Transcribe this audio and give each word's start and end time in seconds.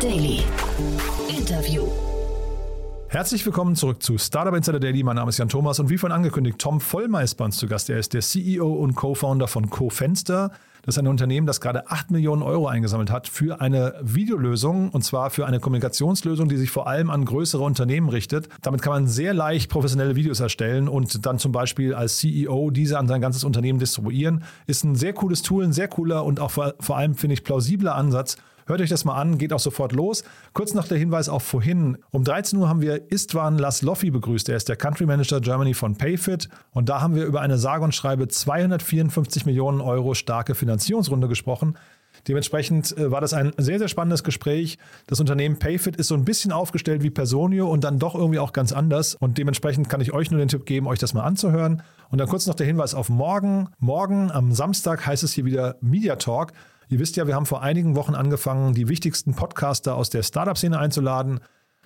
Daily. 0.00 0.44
Interview. 1.28 1.82
Herzlich 3.08 3.44
willkommen 3.44 3.74
zurück 3.74 4.00
zu 4.00 4.16
Startup 4.16 4.54
Insider 4.54 4.78
Daily. 4.78 5.02
Mein 5.02 5.16
Name 5.16 5.30
ist 5.30 5.38
Jan 5.38 5.48
Thomas 5.48 5.80
und 5.80 5.90
wie 5.90 5.98
vorhin 5.98 6.14
angekündigt, 6.14 6.58
Tom 6.60 6.80
Vollmer 6.80 7.22
ist 7.22 7.34
bei 7.34 7.44
uns 7.44 7.56
zu 7.56 7.66
Gast. 7.66 7.90
Er 7.90 7.98
ist 7.98 8.14
der 8.14 8.20
CEO 8.20 8.74
und 8.74 8.94
Co-Founder 8.94 9.48
von 9.48 9.70
CoFenster. 9.70 10.52
Das 10.82 10.94
ist 10.94 11.00
ein 11.00 11.08
Unternehmen, 11.08 11.48
das 11.48 11.60
gerade 11.60 11.90
8 11.90 12.12
Millionen 12.12 12.42
Euro 12.42 12.68
eingesammelt 12.68 13.10
hat 13.10 13.26
für 13.26 13.60
eine 13.60 13.94
Videolösung 14.00 14.90
und 14.90 15.02
zwar 15.02 15.30
für 15.30 15.46
eine 15.46 15.58
Kommunikationslösung, 15.58 16.48
die 16.48 16.58
sich 16.58 16.70
vor 16.70 16.86
allem 16.86 17.10
an 17.10 17.24
größere 17.24 17.64
Unternehmen 17.64 18.08
richtet. 18.08 18.48
Damit 18.62 18.82
kann 18.82 18.92
man 18.92 19.08
sehr 19.08 19.34
leicht 19.34 19.68
professionelle 19.68 20.14
Videos 20.14 20.38
erstellen 20.38 20.86
und 20.86 21.26
dann 21.26 21.40
zum 21.40 21.50
Beispiel 21.50 21.92
als 21.92 22.18
CEO 22.18 22.70
diese 22.70 23.00
an 23.00 23.08
sein 23.08 23.20
ganzes 23.20 23.42
Unternehmen 23.42 23.80
distribuieren. 23.80 24.44
Ist 24.68 24.84
ein 24.84 24.94
sehr 24.94 25.12
cooles 25.12 25.42
Tool, 25.42 25.64
ein 25.64 25.72
sehr 25.72 25.88
cooler 25.88 26.24
und 26.24 26.38
auch 26.38 26.52
vor, 26.52 26.74
vor 26.78 26.96
allem, 26.96 27.16
finde 27.16 27.34
ich, 27.34 27.42
plausibler 27.42 27.96
Ansatz, 27.96 28.36
Hört 28.68 28.82
euch 28.82 28.90
das 28.90 29.06
mal 29.06 29.14
an, 29.14 29.38
geht 29.38 29.54
auch 29.54 29.60
sofort 29.60 29.92
los. 29.92 30.24
Kurz 30.52 30.74
noch 30.74 30.86
der 30.86 30.98
Hinweis 30.98 31.30
auf 31.30 31.42
vorhin. 31.42 31.96
Um 32.10 32.22
13 32.22 32.58
Uhr 32.58 32.68
haben 32.68 32.82
wir 32.82 33.10
Istvan 33.10 33.56
Lasloffi 33.56 34.10
begrüßt. 34.10 34.50
Er 34.50 34.58
ist 34.58 34.68
der 34.68 34.76
Country 34.76 35.06
Manager 35.06 35.40
Germany 35.40 35.72
von 35.72 35.96
Payfit. 35.96 36.50
Und 36.72 36.90
da 36.90 37.00
haben 37.00 37.14
wir 37.14 37.24
über 37.24 37.40
eine 37.40 37.56
sage 37.56 37.82
und 37.82 37.94
schreibe 37.94 38.28
254 38.28 39.46
Millionen 39.46 39.80
Euro 39.80 40.12
starke 40.12 40.54
Finanzierungsrunde 40.54 41.28
gesprochen. 41.28 41.78
Dementsprechend 42.26 42.94
äh, 42.98 43.10
war 43.10 43.22
das 43.22 43.32
ein 43.32 43.52
sehr, 43.56 43.78
sehr 43.78 43.88
spannendes 43.88 44.22
Gespräch. 44.22 44.76
Das 45.06 45.18
Unternehmen 45.18 45.58
Payfit 45.58 45.96
ist 45.96 46.08
so 46.08 46.14
ein 46.14 46.26
bisschen 46.26 46.52
aufgestellt 46.52 47.02
wie 47.02 47.10
Personio 47.10 47.70
und 47.70 47.84
dann 47.84 47.98
doch 47.98 48.14
irgendwie 48.14 48.38
auch 48.38 48.52
ganz 48.52 48.72
anders. 48.72 49.14
Und 49.14 49.38
dementsprechend 49.38 49.88
kann 49.88 50.02
ich 50.02 50.12
euch 50.12 50.30
nur 50.30 50.40
den 50.40 50.48
Tipp 50.48 50.66
geben, 50.66 50.88
euch 50.88 50.98
das 50.98 51.14
mal 51.14 51.22
anzuhören. 51.22 51.82
Und 52.10 52.18
dann 52.18 52.28
kurz 52.28 52.46
noch 52.46 52.54
der 52.54 52.66
Hinweis 52.66 52.94
auf 52.94 53.08
morgen. 53.08 53.70
Morgen 53.78 54.30
am 54.30 54.52
Samstag 54.52 55.06
heißt 55.06 55.22
es 55.22 55.32
hier 55.32 55.46
wieder 55.46 55.76
Media 55.80 56.16
Talk. 56.16 56.52
Ihr 56.90 56.98
wisst 56.98 57.16
ja, 57.16 57.26
wir 57.26 57.34
haben 57.34 57.44
vor 57.44 57.62
einigen 57.62 57.96
Wochen 57.96 58.14
angefangen, 58.14 58.72
die 58.72 58.88
wichtigsten 58.88 59.34
Podcaster 59.34 59.94
aus 59.94 60.08
der 60.08 60.22
Startup-Szene 60.22 60.78
einzuladen. 60.78 61.40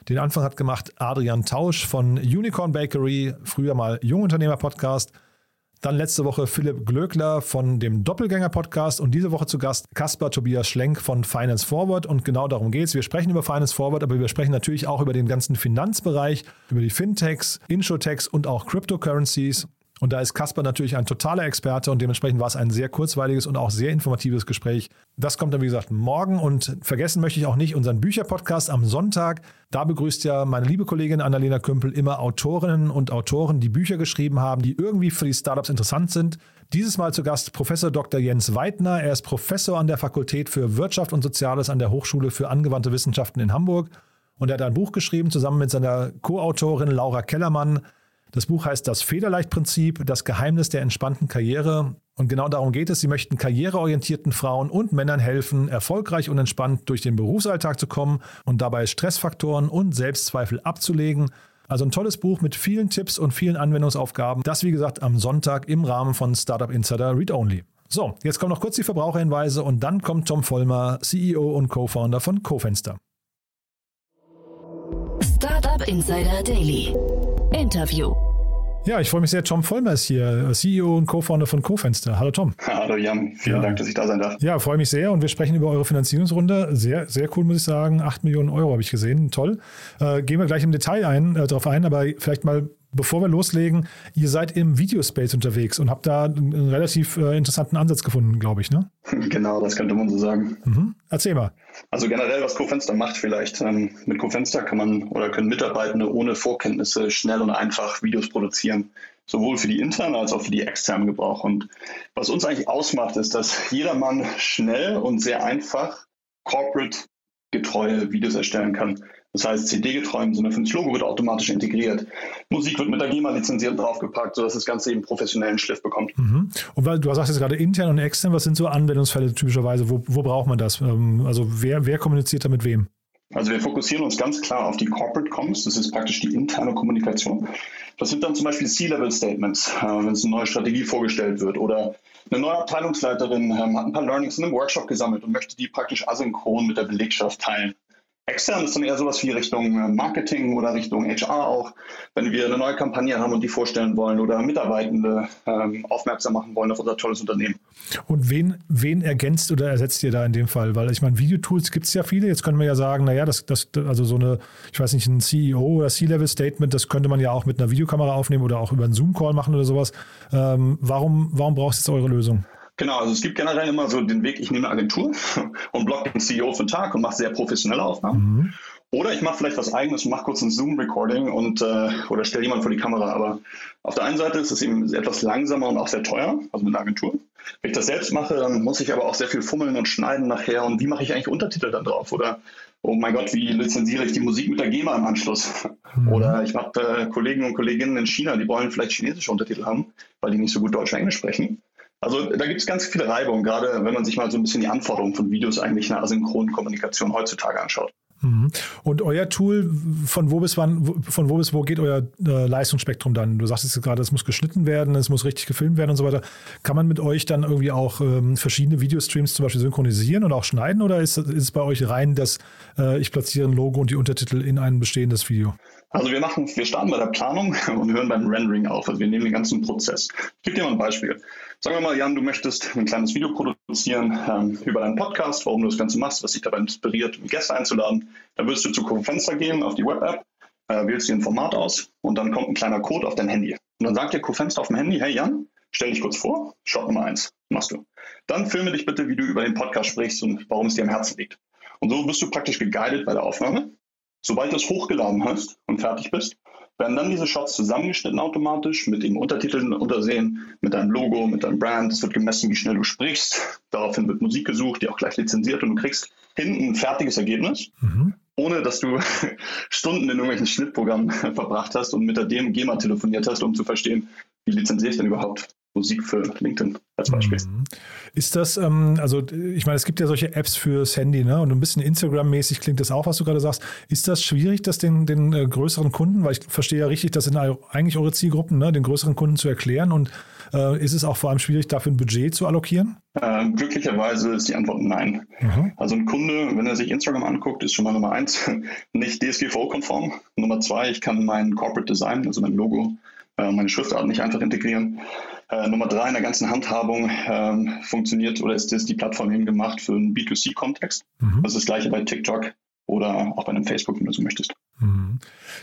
Den 0.09 0.19
Anfang 0.19 0.45
hat 0.45 0.57
gemacht 0.57 0.93
Adrian 0.97 1.45
Tausch 1.45 1.87
von 1.87 2.19
Unicorn 2.19 2.71
Bakery, 2.71 3.35
früher 3.43 3.75
mal 3.75 3.99
Jungunternehmer-Podcast. 4.03 5.13
Dann 5.81 5.97
letzte 5.97 6.25
Woche 6.25 6.47
Philipp 6.47 6.87
Glöckler 6.87 7.43
von 7.43 7.81
dem 7.81 8.05
Doppelgänger-Podcast 8.05 9.01
und 9.01 9.11
diese 9.11 9.33
Woche 9.33 9.47
zu 9.47 9.59
Gast 9.59 9.87
Kaspar 9.93 10.31
Tobias 10.31 10.69
Schlenk 10.69 11.01
von 11.01 11.25
Finance 11.25 11.67
Forward. 11.67 12.07
Und 12.07 12.25
genau 12.25 12.47
darum 12.47 12.71
geht 12.71 12.85
es. 12.85 12.95
Wir 12.95 13.03
sprechen 13.03 13.31
über 13.31 13.43
Finance 13.43 13.75
Forward, 13.75 14.05
aber 14.05 14.21
wir 14.21 14.29
sprechen 14.29 14.53
natürlich 14.53 14.87
auch 14.87 15.01
über 15.01 15.13
den 15.13 15.27
ganzen 15.27 15.57
Finanzbereich, 15.57 16.45
über 16.71 16.81
die 16.81 16.91
Fintechs, 16.91 17.59
Inshotechs 17.67 18.29
und 18.29 18.47
auch 18.47 18.67
Cryptocurrencies. 18.67 19.67
Und 20.03 20.13
da 20.13 20.21
ist 20.21 20.35
Kasper 20.35 20.65
natürlich 20.65 20.97
ein 20.97 21.07
totaler 21.07 21.45
Experte 21.45 21.93
und 21.93 22.03
dementsprechend 22.03 22.41
war 22.41 22.49
es 22.49 22.57
ein 22.57 22.71
sehr 22.71 22.89
kurzweiliges 22.89 23.47
und 23.47 23.57
auch 23.57 23.71
sehr 23.71 23.91
informatives 23.93 24.47
Gespräch. 24.47 24.91
Das 25.17 25.39
kommt 25.39 25.55
dann, 25.55 25.61
wie 25.61 25.67
gesagt, 25.67 25.93
morgen 25.93 26.41
und 26.41 26.77
vergessen 26.83 27.21
möchte 27.21 27.39
ich 27.39 27.47
auch 27.47 27.55
nicht 27.55 27.77
unseren 27.77 28.01
Bücherpodcast 28.01 28.69
am 28.69 28.85
Sonntag. 28.85 29.43
Da 29.71 29.85
begrüßt 29.85 30.25
ja 30.25 30.45
meine 30.45 30.67
liebe 30.67 30.87
Kollegin 30.87 31.21
Annalena 31.21 31.61
Kümpel 31.61 31.93
immer 31.93 32.19
Autorinnen 32.19 32.91
und 32.91 33.13
Autoren, 33.13 33.61
die 33.61 33.69
Bücher 33.69 33.97
geschrieben 33.97 34.41
haben, 34.41 34.63
die 34.63 34.77
irgendwie 34.77 35.13
für 35.13 35.27
die 35.27 35.35
Startups 35.35 35.69
interessant 35.69 36.11
sind. 36.11 36.39
Dieses 36.73 36.99
Mal 36.99 37.15
zu 37.15 37.23
Gast 37.23 37.53
Professor 37.53 37.93
Dr. 37.93 38.19
Jens 38.19 38.57
Weidner. 38.57 39.01
Er 39.01 39.13
ist 39.13 39.23
Professor 39.23 39.79
an 39.79 39.87
der 39.87 39.99
Fakultät 39.99 40.49
für 40.49 40.77
Wirtschaft 40.77 41.13
und 41.13 41.23
Soziales 41.23 41.71
an 41.71 41.79
der 41.79 41.93
Hochschule 41.93 42.33
für 42.33 42.49
angewandte 42.49 42.91
Wissenschaften 42.91 43.39
in 43.39 43.53
Hamburg. 43.53 43.89
Und 44.37 44.51
er 44.51 44.55
hat 44.55 44.63
ein 44.63 44.75
Buch 44.75 44.91
geschrieben, 44.91 45.31
zusammen 45.31 45.59
mit 45.59 45.71
seiner 45.71 46.11
Co-Autorin 46.23 46.91
Laura 46.91 47.23
Kellermann. 47.23 47.83
Das 48.33 48.47
Buch 48.47 48.65
heißt 48.65 48.89
Das 48.89 49.03
Federleichtprinzip, 49.03 50.07
das 50.07 50.25
Geheimnis 50.25 50.71
der 50.71 50.81
entspannten 50.81 51.29
Karriere. 51.29 51.97
Und 52.17 52.29
genau 52.29 52.49
darum 52.49 52.73
geht 52.73 52.89
es. 52.89 53.01
Sie 53.01 53.07
möchten 53.07 53.37
karriereorientierten 53.37 54.33
Frauen 54.33 54.71
und 54.71 54.93
Männern 54.93 55.21
helfen, 55.21 55.69
erfolgreich 55.69 56.31
und 56.31 56.39
entspannt 56.39 56.89
durch 56.89 57.03
den 57.03 57.15
Berufsalltag 57.15 57.79
zu 57.79 57.87
kommen 57.87 58.21
und 58.47 58.63
dabei 58.63 58.87
Stressfaktoren 58.87 59.69
und 59.69 59.95
Selbstzweifel 59.95 60.61
abzulegen. 60.61 61.31
Also 61.69 61.85
ein 61.85 61.91
tolles 61.91 62.17
Buch 62.17 62.41
mit 62.41 62.55
vielen 62.55 62.89
Tipps 62.89 63.19
und 63.19 63.33
vielen 63.33 63.57
Anwendungsaufgaben. 63.57 64.43
Das, 64.43 64.65
wie 64.65 64.71
gesagt, 64.71 65.03
am 65.03 65.19
Sonntag 65.19 65.69
im 65.69 65.85
Rahmen 65.85 66.15
von 66.15 66.35
Startup 66.35 66.71
Insider 66.71 67.17
Read 67.17 67.31
Only. 67.31 67.65
So, 67.89 68.15
jetzt 68.23 68.39
kommen 68.39 68.51
noch 68.51 68.61
kurz 68.61 68.77
die 68.77 68.83
Verbraucherhinweise 68.83 69.63
und 69.63 69.81
dann 69.81 70.01
kommt 70.01 70.27
Tom 70.27 70.43
Vollmer, 70.43 70.99
CEO 71.03 71.53
und 71.53 71.69
Co-Founder 71.69 72.21
von 72.21 72.43
CoFenster. 72.43 72.97
Startup 75.21 75.87
Insider 75.87 76.43
Daily. 76.43 76.95
Interview. 77.55 78.15
Ja, 78.85 78.99
ich 78.99 79.11
freue 79.11 79.21
mich 79.21 79.31
sehr. 79.31 79.45
Tom 79.45 79.63
Vollmer 79.63 79.93
ist 79.93 80.05
hier, 80.05 80.51
CEO 80.53 80.97
und 80.97 81.07
Co-Founder 81.07 81.47
von 81.47 81.63
CoFenster. 81.63 82.19
Hallo 82.19 82.33
Tom. 82.33 82.55
Hallo 82.67 82.97
Jan, 82.97 83.35
vielen 83.37 83.57
ja. 83.57 83.63
Dank, 83.63 83.77
dass 83.77 83.87
ich 83.87 83.95
da 83.95 84.07
sein 84.07 84.19
darf. 84.19 84.43
Ja, 84.43 84.59
freue 84.59 84.77
mich 84.77 84.91
sehr 84.91 85.13
und 85.13 85.23
wir 85.23 85.29
sprechen 85.29 85.55
über 85.55 85.69
eure 85.69 85.85
Finanzierungsrunde. 85.85 86.75
Sehr, 86.75 87.09
sehr 87.09 87.29
cool, 87.37 87.45
muss 87.45 87.59
ich 87.59 87.63
sagen. 87.63 88.01
8 88.01 88.25
Millionen 88.25 88.49
Euro 88.49 88.73
habe 88.73 88.83
ich 88.83 88.91
gesehen. 88.91 89.31
Toll. 89.31 89.61
Äh, 90.01 90.23
gehen 90.23 90.41
wir 90.41 90.47
gleich 90.47 90.65
im 90.65 90.73
Detail 90.73 91.05
ein, 91.05 91.37
äh, 91.37 91.47
darauf 91.47 91.67
ein, 91.67 91.85
aber 91.85 92.07
vielleicht 92.19 92.45
mal 92.45 92.71
bevor 92.93 93.21
wir 93.21 93.29
loslegen, 93.29 93.89
ihr 94.15 94.29
seid 94.29 94.57
im 94.57 94.79
Videospace 94.79 95.35
unterwegs 95.35 95.79
und 95.79 95.91
habt 95.91 96.07
da 96.07 96.25
einen 96.25 96.69
relativ 96.71 97.17
äh, 97.17 97.37
interessanten 97.37 97.77
Ansatz 97.77 98.03
gefunden, 98.03 98.39
glaube 98.39 98.61
ich, 98.61 98.71
ne? 98.71 98.91
Genau, 99.29 99.61
das 99.61 99.77
könnte 99.77 99.95
man 99.95 100.09
so 100.09 100.19
sagen. 100.19 100.59
Mhm. 100.65 100.95
Erzähl 101.11 101.35
mal. 101.35 101.53
Also 101.91 102.09
generell, 102.09 102.43
was 102.43 102.55
CoFenster 102.55 102.95
macht 102.95 103.17
vielleicht. 103.17 103.61
Ähm, 103.61 103.97
mit 104.07 104.19
CoFenster 104.19 104.63
kann 104.63 104.79
man 104.79 105.05
oder 105.09 105.31
können 105.31 105.49
Mitarbeitende 105.49 106.13
ohne 106.13 106.35
Vorkenntnisse 106.35 107.11
schnell 107.11 107.41
und 107.41 107.51
einfach 107.51 108.03
Videos 108.03 108.29
produzieren. 108.29 108.91
Sowohl 109.27 109.57
für 109.57 109.69
die 109.69 109.81
internen 109.81 110.17
als 110.17 110.33
auch 110.33 110.43
für 110.43 110.51
die 110.51 110.63
externen 110.63 111.07
Gebrauch. 111.07 111.45
Und 111.45 111.69
was 112.15 112.29
uns 112.29 112.45
eigentlich 112.45 112.69
ausmacht, 112.69 113.17
ist, 113.17 113.35
dass 113.35 113.71
jedermann 113.71 114.27
schnell 114.37 114.97
und 114.97 115.21
sehr 115.21 115.45
einfach 115.45 116.07
corporate 116.45 116.99
getreue 117.53 118.11
Videos 118.11 118.35
erstellen 118.35 118.73
kann. 118.73 119.05
Das 119.33 119.47
heißt, 119.47 119.69
CD-getreu 119.69 120.23
im 120.23 120.35
Sinne 120.35 120.53
von 120.53 120.65
das 120.65 120.73
Logo 120.75 120.93
wird 120.93 121.03
automatisch 121.03 121.49
integriert. 121.49 122.07
Musik 122.51 122.79
wird 122.79 122.91
mit 122.91 123.01
der 123.01 123.09
GEMA 123.09 123.31
lizenziert 123.31 123.79
draufgepackt, 123.79 124.37
sodass 124.37 124.53
das 124.53 124.67
Ganze 124.67 124.93
eben 124.93 125.01
professionellen 125.01 125.59
Schliff 125.59 125.83
bekommt. 125.83 126.17
Mhm. 126.19 126.51
Und 126.75 126.85
weil 126.85 126.99
du 127.01 127.13
sagst 127.15 127.31
jetzt 127.31 127.39
gerade 127.39 127.57
intern 127.57 127.89
und 127.89 127.99
extern, 127.99 128.35
was 128.35 128.45
sind 128.45 128.57
so 128.57 128.67
Anwendungsfälle 128.67 129.35
typischerweise? 129.35 129.89
Wo, 129.89 130.03
wo 130.07 130.23
braucht 130.23 130.49
man 130.49 130.59
das? 130.59 130.83
Ähm, 130.83 131.25
also 131.27 131.47
wer, 131.49 131.87
wer 131.87 131.97
kommuniziert 131.97 132.45
da 132.45 132.51
mit 132.51 132.65
wem? 132.65 132.89
Also 133.35 133.51
wir 133.51 133.61
fokussieren 133.61 134.05
uns 134.05 134.19
ganz 134.19 134.43
klar 134.43 134.67
auf 134.67 134.77
die 134.77 134.85
Corporate 134.85 135.31
Comms, 135.31 135.65
das 135.65 135.79
ist 135.79 135.91
praktisch 135.91 136.21
die 136.21 136.35
interne 136.35 136.75
Kommunikation. 136.75 137.49
Das 137.99 138.11
sind 138.11 138.23
dann 138.23 138.35
zum 138.35 138.45
Beispiel 138.45 138.67
C-Level-Statements, 138.67 139.73
äh, 139.81 139.87
wenn 139.87 140.13
es 140.13 140.25
eine 140.25 140.37
neue 140.37 140.47
Strategie 140.47 140.85
vorgestellt 140.85 141.41
wird 141.41 141.57
oder 141.57 141.95
eine 142.31 142.41
neue 142.41 142.59
Abteilungsleiterin 142.59 143.51
ähm, 143.51 143.79
hat 143.79 143.87
ein 143.87 143.93
paar 143.93 144.05
Learnings 144.05 144.39
in 144.39 144.45
einem 144.45 144.53
Workshop 144.53 144.87
gesammelt 144.87 145.25
und 145.25 145.33
möchte 145.33 145.57
die 145.57 145.69
praktisch 145.69 146.07
asynchron 146.07 146.67
mit 146.67 146.77
der 146.77 146.85
Belegschaft 146.85 147.41
teilen. 147.41 147.75
Extern 148.27 148.65
ist 148.65 148.77
dann 148.77 148.85
eher 148.85 148.97
sowas 148.97 149.21
wie 149.25 149.31
Richtung 149.31 149.65
äh, 149.77 149.89
Marketing 149.89 150.57
oder 150.57 150.73
Richtung 150.73 151.05
HR 151.05 151.45
auch, 151.49 151.73
wenn 152.15 152.31
wir 152.31 152.47
eine 152.47 152.57
neue 152.57 152.77
Kampagne 152.77 153.19
haben 153.19 153.33
und 153.33 153.41
die 153.41 153.49
vorstellen 153.49 153.97
wollen 153.97 154.21
oder 154.21 154.41
Mitarbeitende 154.41 155.27
ähm, 155.45 155.85
aufmerksam 155.91 156.35
machen 156.35 156.55
wollen 156.55 156.71
auf 156.71 156.79
unser 156.79 156.97
tolles 156.97 157.21
Unternehmen. 157.21 157.57
Und 158.07 158.31
wen, 158.31 158.63
wen 158.69 159.03
ergänzt 159.03 159.51
oder 159.51 159.71
ersetzt 159.71 160.05
ihr 160.05 160.13
da 160.13 160.25
in 160.25 160.33
dem 160.33 160.47
Fall? 160.47 160.77
Weil 160.77 160.93
ich 160.93 161.03
meine, 161.03 161.19
Videotools 161.19 161.73
gibt 161.73 161.87
es 161.87 161.95
ja 161.95 162.05
viele. 162.05 162.29
Jetzt 162.29 162.45
können 162.45 162.61
wir 162.61 162.67
ja 162.67 162.77
sagen, 162.77 163.05
naja, 163.05 163.25
das, 163.25 163.45
das, 163.45 163.69
also 163.75 164.05
so 164.05 164.15
eine, 164.15 164.39
ich 164.73 164.79
weiß 164.79 164.93
nicht, 164.93 165.09
ein 165.09 165.21
CEO 165.21 165.61
oder 165.61 165.89
C-Level-Statement, 165.89 166.73
das 166.73 166.87
könnte 166.89 167.09
man 167.09 167.19
ja 167.19 167.33
auch 167.33 167.45
mit 167.45 167.59
einer 167.61 167.73
Videokamera 167.73 168.13
aufnehmen 168.13 168.45
oder 168.45 168.59
auch 168.59 168.71
über 168.71 168.85
einen 168.85 168.95
Zoom-Call 168.95 169.33
machen 169.33 169.53
oder 169.53 169.65
sowas. 169.65 169.91
Ähm, 170.33 170.79
warum, 170.81 171.31
warum 171.33 171.57
brauchst 171.57 171.89
du 171.89 171.93
jetzt 171.93 172.01
eure 172.01 172.09
Lösung? 172.09 172.45
Genau, 172.77 172.99
also 172.99 173.13
es 173.13 173.21
gibt 173.21 173.37
generell 173.37 173.69
immer 173.69 173.89
so 173.89 174.01
den 174.01 174.23
Weg, 174.23 174.41
ich 174.41 174.51
nehme 174.51 174.67
eine 174.67 174.79
Agentur 174.79 175.13
und 175.73 175.85
blocke 175.85 176.11
den 176.11 176.21
CEO 176.21 176.53
für 176.53 176.65
den 176.65 176.69
Tag 176.69 176.95
und 176.95 177.01
mache 177.03 177.17
sehr 177.17 177.31
professionelle 177.31 177.83
Aufnahmen. 177.83 178.21
Mhm. 178.21 178.53
Oder 178.95 179.15
ich 179.15 179.23
mache 179.23 179.39
vielleicht 179.39 179.57
was 179.57 179.73
eigenes 179.73 180.05
und 180.05 180.11
mache 180.11 180.25
kurz 180.25 180.43
ein 180.43 180.51
Zoom-Recording 180.51 181.31
und 181.31 181.63
äh, 181.63 181.91
oder 182.11 182.25
stelle 182.25 182.45
jemand 182.45 182.63
vor 182.63 182.71
die 182.71 182.77
Kamera. 182.77 183.13
Aber 183.13 183.41
auf 183.83 183.95
der 183.95 184.05
einen 184.05 184.19
Seite 184.19 184.39
ist 184.39 184.51
es 184.51 184.61
eben 184.61 184.93
etwas 184.93 185.23
langsamer 185.23 185.71
und 185.71 185.79
auch 185.79 185.89
sehr 185.89 186.03
teuer, 186.03 186.39
also 186.53 186.65
mit 186.65 186.75
einer 186.75 186.83
Agentur. 186.83 187.15
Wenn 187.61 187.71
ich 187.71 187.77
das 187.77 187.87
selbst 187.87 188.13
mache, 188.13 188.35
dann 188.35 188.63
muss 188.63 188.81
ich 188.81 188.93
aber 188.93 189.07
auch 189.07 189.15
sehr 189.15 189.29
viel 189.29 189.41
fummeln 189.41 189.77
und 189.77 189.89
schneiden 189.89 190.29
nachher. 190.29 190.65
Und 190.65 190.81
wie 190.81 190.87
mache 190.87 191.03
ich 191.03 191.13
eigentlich 191.13 191.29
Untertitel 191.29 191.71
dann 191.71 191.85
drauf? 191.85 192.13
Oder 192.13 192.41
oh 192.83 192.95
mein 192.95 193.15
Gott, 193.15 193.33
wie 193.33 193.49
lizenziere 193.49 194.05
ich 194.05 194.13
die 194.13 194.21
Musik 194.21 194.51
mit 194.51 194.61
der 194.61 194.69
GEMA 194.69 194.95
im 194.95 195.07
Anschluss? 195.07 195.67
Mhm. 195.97 196.09
Oder 196.09 196.43
ich 196.43 196.55
habe 196.55 196.81
äh, 196.81 197.07
Kollegen 197.07 197.45
und 197.45 197.55
Kolleginnen 197.55 197.97
in 197.97 198.07
China, 198.07 198.37
die 198.37 198.47
wollen 198.47 198.71
vielleicht 198.71 198.93
chinesische 198.93 199.31
Untertitel 199.33 199.65
haben, 199.65 199.87
weil 200.21 200.33
die 200.33 200.39
nicht 200.39 200.53
so 200.53 200.61
gut 200.61 200.75
Deutsch 200.75 200.93
und 200.93 200.99
Englisch 200.99 201.17
sprechen. 201.17 201.63
Also 202.03 202.31
da 202.31 202.47
gibt 202.47 202.61
es 202.61 202.67
ganz 202.67 202.85
viele 202.85 203.07
Reibungen, 203.07 203.45
gerade 203.45 203.85
wenn 203.85 203.95
man 203.95 204.05
sich 204.05 204.17
mal 204.17 204.29
so 204.29 204.37
ein 204.37 204.43
bisschen 204.43 204.61
die 204.61 204.67
Anforderungen 204.67 205.15
von 205.15 205.31
Videos 205.31 205.61
eigentlich 205.61 205.89
in 205.89 205.95
der 205.95 206.03
asynchronen 206.03 206.53
Kommunikation 206.53 207.13
heutzutage 207.13 207.61
anschaut. 207.61 207.93
Mhm. 208.23 208.51
Und 208.83 209.03
euer 209.03 209.29
Tool, 209.29 209.71
von 210.05 210.33
wo 210.33 210.41
bis 210.41 210.57
wann, 210.57 211.03
von 211.03 211.29
wo 211.29 211.37
bis 211.37 211.53
wo 211.53 211.63
geht 211.63 211.79
euer 211.79 212.03
äh, 212.27 212.47
Leistungsspektrum 212.47 213.15
dann? 213.15 213.39
Du 213.39 213.47
sagst 213.47 213.63
jetzt 213.65 213.81
gerade, 213.83 214.03
es 214.03 214.11
muss 214.11 214.25
geschnitten 214.25 214.67
werden, 214.67 214.97
es 214.97 215.11
muss 215.11 215.25
richtig 215.25 215.47
gefilmt 215.47 215.77
werden 215.77 215.91
und 215.91 215.97
so 215.97 216.05
weiter. 216.05 216.23
Kann 216.65 216.75
man 216.75 216.89
mit 216.89 216.99
euch 216.99 217.25
dann 217.25 217.45
irgendwie 217.45 217.71
auch 217.71 218.01
ähm, 218.01 218.37
verschiedene 218.37 218.81
Videostreams 218.81 219.35
zum 219.35 219.45
Beispiel 219.45 219.61
synchronisieren 219.61 220.25
und 220.25 220.33
auch 220.33 220.45
schneiden 220.45 220.83
oder 220.83 221.01
ist, 221.01 221.19
ist 221.19 221.29
es 221.29 221.51
bei 221.53 221.63
euch 221.63 221.89
rein, 221.89 222.17
dass 222.17 222.39
äh, 222.79 222.99
ich 222.99 223.13
platziere 223.13 223.49
ein 223.49 223.53
Logo 223.53 223.81
und 223.81 223.91
die 223.91 223.97
Untertitel 223.97 224.41
in 224.41 224.59
ein 224.59 224.81
bestehendes 224.81 225.29
Video? 225.31 225.55
Also 225.91 226.11
wir 226.11 226.21
machen, 226.21 226.49
wir 226.53 226.65
starten 226.65 226.91
bei 226.91 226.99
der 226.99 227.07
Planung 227.07 227.55
und 227.77 227.93
hören 227.93 228.09
beim 228.09 228.27
Rendering 228.27 228.67
auf. 228.67 228.89
Also 228.89 228.99
wir 228.99 229.07
nehmen 229.07 229.25
den 229.25 229.33
ganzen 229.33 229.63
Prozess. 229.63 230.09
Ich 230.39 230.43
gebe 230.43 230.57
dir 230.57 230.65
mal 230.65 230.73
ein 230.73 230.79
Beispiel. 230.79 231.21
Sagen 231.65 231.77
wir 231.77 231.81
mal, 231.81 231.97
Jan, 231.97 232.17
du 232.17 232.23
möchtest 232.23 232.75
ein 232.77 232.87
kleines 232.87 233.15
Video 233.15 233.33
produzieren 233.35 234.19
ähm, 234.29 234.59
über 234.65 234.81
deinen 234.81 234.97
Podcast, 234.97 235.47
warum 235.47 235.63
du 235.63 235.69
das 235.69 235.79
Ganze 235.79 235.97
machst, 235.97 236.21
was 236.25 236.33
dich 236.33 236.43
dabei 236.43 236.59
inspiriert, 236.59 237.21
Gäste 237.23 237.55
einzuladen. 237.55 238.13
Dann 238.35 238.49
wirst 238.49 238.65
du 238.65 238.73
zu 238.73 238.83
CoFenster 238.83 239.37
gehen, 239.37 239.63
auf 239.63 239.77
die 239.77 239.85
Web-App, 239.85 240.27
äh, 240.67 240.85
wählst 240.89 241.09
dir 241.09 241.13
ein 241.13 241.21
Format 241.21 241.55
aus 241.55 241.93
und 242.01 242.19
dann 242.19 242.33
kommt 242.33 242.49
ein 242.49 242.55
kleiner 242.55 242.81
Code 242.81 243.07
auf 243.07 243.15
dein 243.15 243.29
Handy. 243.29 243.53
Und 243.79 243.87
dann 243.87 243.95
sagt 243.95 244.13
dir 244.13 244.21
CoFenster 244.21 244.61
auf 244.61 244.67
dem 244.67 244.77
Handy, 244.77 244.99
hey 244.99 245.13
Jan, 245.13 245.47
stell 245.71 245.93
dich 245.93 246.01
kurz 246.01 246.17
vor, 246.17 246.57
Shot 246.65 246.89
Nummer 246.89 247.05
eins, 247.05 247.33
machst 247.49 247.71
du. 247.71 247.87
Dann 248.27 248.49
filme 248.49 248.73
dich 248.73 248.85
bitte, 248.85 249.07
wie 249.07 249.15
du 249.15 249.23
über 249.23 249.45
den 249.45 249.55
Podcast 249.55 249.91
sprichst 249.91 250.21
und 250.25 250.45
warum 250.51 250.67
es 250.67 250.75
dir 250.75 250.83
am 250.83 250.89
Herzen 250.89 251.17
liegt. 251.17 251.39
Und 251.79 251.91
so 251.91 252.05
wirst 252.09 252.23
du 252.23 252.31
praktisch 252.31 252.59
geguided 252.59 253.07
bei 253.07 253.13
der 253.13 253.23
Aufnahme. 253.23 253.71
Sobald 254.21 254.51
du 254.51 254.57
es 254.57 254.69
hochgeladen 254.69 255.25
hast 255.25 255.61
und 255.69 255.81
fertig 255.81 256.11
bist, 256.11 256.37
werden 256.79 256.97
dann 256.97 257.11
diese 257.11 257.27
Shots 257.27 257.55
zusammengeschnitten 257.55 258.19
automatisch 258.19 258.87
mit 258.87 259.03
den 259.03 259.17
Untertiteln 259.17 259.73
untersehen, 259.73 260.57
mit 260.61 260.75
deinem 260.75 260.91
Logo, 260.91 261.27
mit 261.27 261.45
deinem 261.45 261.59
Brand. 261.59 261.93
Es 261.93 262.03
wird 262.03 262.15
gemessen, 262.15 262.51
wie 262.51 262.57
schnell 262.57 262.75
du 262.75 262.83
sprichst. 262.83 263.61
Daraufhin 263.71 264.09
wird 264.09 264.23
Musik 264.23 264.47
gesucht, 264.47 264.83
die 264.83 264.89
auch 264.89 264.97
gleich 264.97 265.17
lizenziert 265.17 265.63
und 265.63 265.71
du 265.71 265.75
kriegst 265.77 266.11
hinten 266.35 266.71
ein 266.71 266.75
fertiges 266.75 267.19
Ergebnis, 267.19 267.71
mhm. 267.81 268.15
ohne 268.37 268.63
dass 268.63 268.81
du 268.81 268.99
Stunden 269.71 270.05
in 270.05 270.11
irgendwelchen 270.11 270.47
Schnittprogrammen 270.47 271.11
verbracht 271.35 271.75
hast 271.75 271.93
und 271.95 272.05
mit 272.05 272.17
der 272.17 272.25
DMG 272.25 272.65
mal 272.65 272.79
telefoniert 272.79 273.27
hast, 273.27 273.43
um 273.43 273.55
zu 273.55 273.65
verstehen, 273.65 274.09
wie 274.47 274.53
lizenziere 274.53 274.91
ich 274.91 274.97
denn 274.97 275.07
überhaupt. 275.07 275.55
Musik 275.75 276.05
für 276.05 276.23
LinkedIn 276.23 276.79
als 276.97 277.11
Beispiel. 277.11 277.39
Mhm. 277.39 277.65
Ist 278.15 278.37
das, 278.37 278.57
ähm, 278.59 278.99
also 279.01 279.23
ich 279.31 279.65
meine, 279.65 279.77
es 279.77 279.85
gibt 279.85 280.01
ja 280.01 280.07
solche 280.07 280.35
Apps 280.35 280.55
fürs 280.55 280.97
Handy, 280.97 281.25
ne? 281.25 281.41
Und 281.41 281.51
ein 281.51 281.61
bisschen 281.61 281.83
Instagram-mäßig 281.83 282.61
klingt 282.61 282.81
das 282.81 282.91
auch, 282.91 283.07
was 283.07 283.17
du 283.17 283.25
gerade 283.25 283.41
sagst. 283.41 283.63
Ist 283.89 284.07
das 284.07 284.23
schwierig, 284.23 284.63
das 284.63 284.79
den, 284.79 285.07
den 285.07 285.33
äh, 285.33 285.47
größeren 285.47 285.93
Kunden, 285.93 286.25
weil 286.25 286.33
ich 286.33 286.41
verstehe 286.47 286.81
ja 286.81 286.87
richtig, 286.87 287.13
das 287.13 287.25
sind 287.25 287.37
eigentlich 287.37 287.97
eure 287.97 288.13
Zielgruppen, 288.13 288.59
ne, 288.59 288.73
den 288.73 288.83
größeren 288.83 289.17
Kunden 289.17 289.37
zu 289.37 289.49
erklären 289.49 289.93
und 289.93 290.11
äh, 290.53 290.83
ist 290.83 290.93
es 290.93 291.05
auch 291.05 291.17
vor 291.17 291.31
allem 291.31 291.39
schwierig, 291.39 291.69
dafür 291.69 291.93
ein 291.93 291.97
Budget 291.97 292.35
zu 292.35 292.47
allokieren? 292.47 292.97
Äh, 293.15 293.51
glücklicherweise 293.51 294.35
ist 294.35 294.49
die 294.49 294.55
Antwort 294.55 294.83
nein. 294.83 295.27
Mhm. 295.41 295.73
Also 295.77 295.95
ein 295.95 296.05
Kunde, 296.05 296.51
wenn 296.55 296.67
er 296.67 296.77
sich 296.77 296.91
Instagram 296.91 297.25
anguckt, 297.25 297.63
ist 297.63 297.73
schon 297.73 297.85
mal 297.85 297.93
Nummer 297.93 298.13
eins, 298.13 298.51
nicht 298.93 299.23
DSGVO-konform. 299.23 300.13
Nummer 300.37 300.61
zwei, 300.61 300.91
ich 300.91 301.01
kann 301.01 301.25
mein 301.25 301.55
Corporate 301.55 301.91
Design, 301.91 302.27
also 302.27 302.41
mein 302.41 302.55
Logo, 302.55 302.93
meine 303.37 303.69
Schriftart 303.69 304.07
nicht 304.07 304.21
einfach 304.21 304.41
integrieren. 304.41 305.01
Äh, 305.49 305.69
Nummer 305.69 305.87
drei 305.87 306.09
in 306.09 306.15
der 306.15 306.23
ganzen 306.23 306.51
Handhabung 306.51 307.11
ähm, 307.27 307.81
funktioniert 307.83 308.41
oder 308.43 308.55
ist 308.55 308.73
das 308.73 308.85
die 308.85 308.95
Plattform 308.95 309.33
eben 309.33 309.47
gemacht 309.47 309.81
für 309.81 309.93
einen 309.93 310.15
B2C-Kontext. 310.15 311.05
Mhm. 311.21 311.43
Das 311.43 311.53
ist 311.53 311.63
das 311.63 311.67
gleiche 311.67 311.91
bei 311.91 312.03
TikTok 312.03 312.55
oder 312.87 313.33
auch 313.37 313.45
bei 313.45 313.53
einem 313.53 313.65
Facebook, 313.65 313.99
wenn 313.99 314.07
du 314.07 314.13
so 314.13 314.23
möchtest. 314.23 314.53
Mhm. 314.83 315.19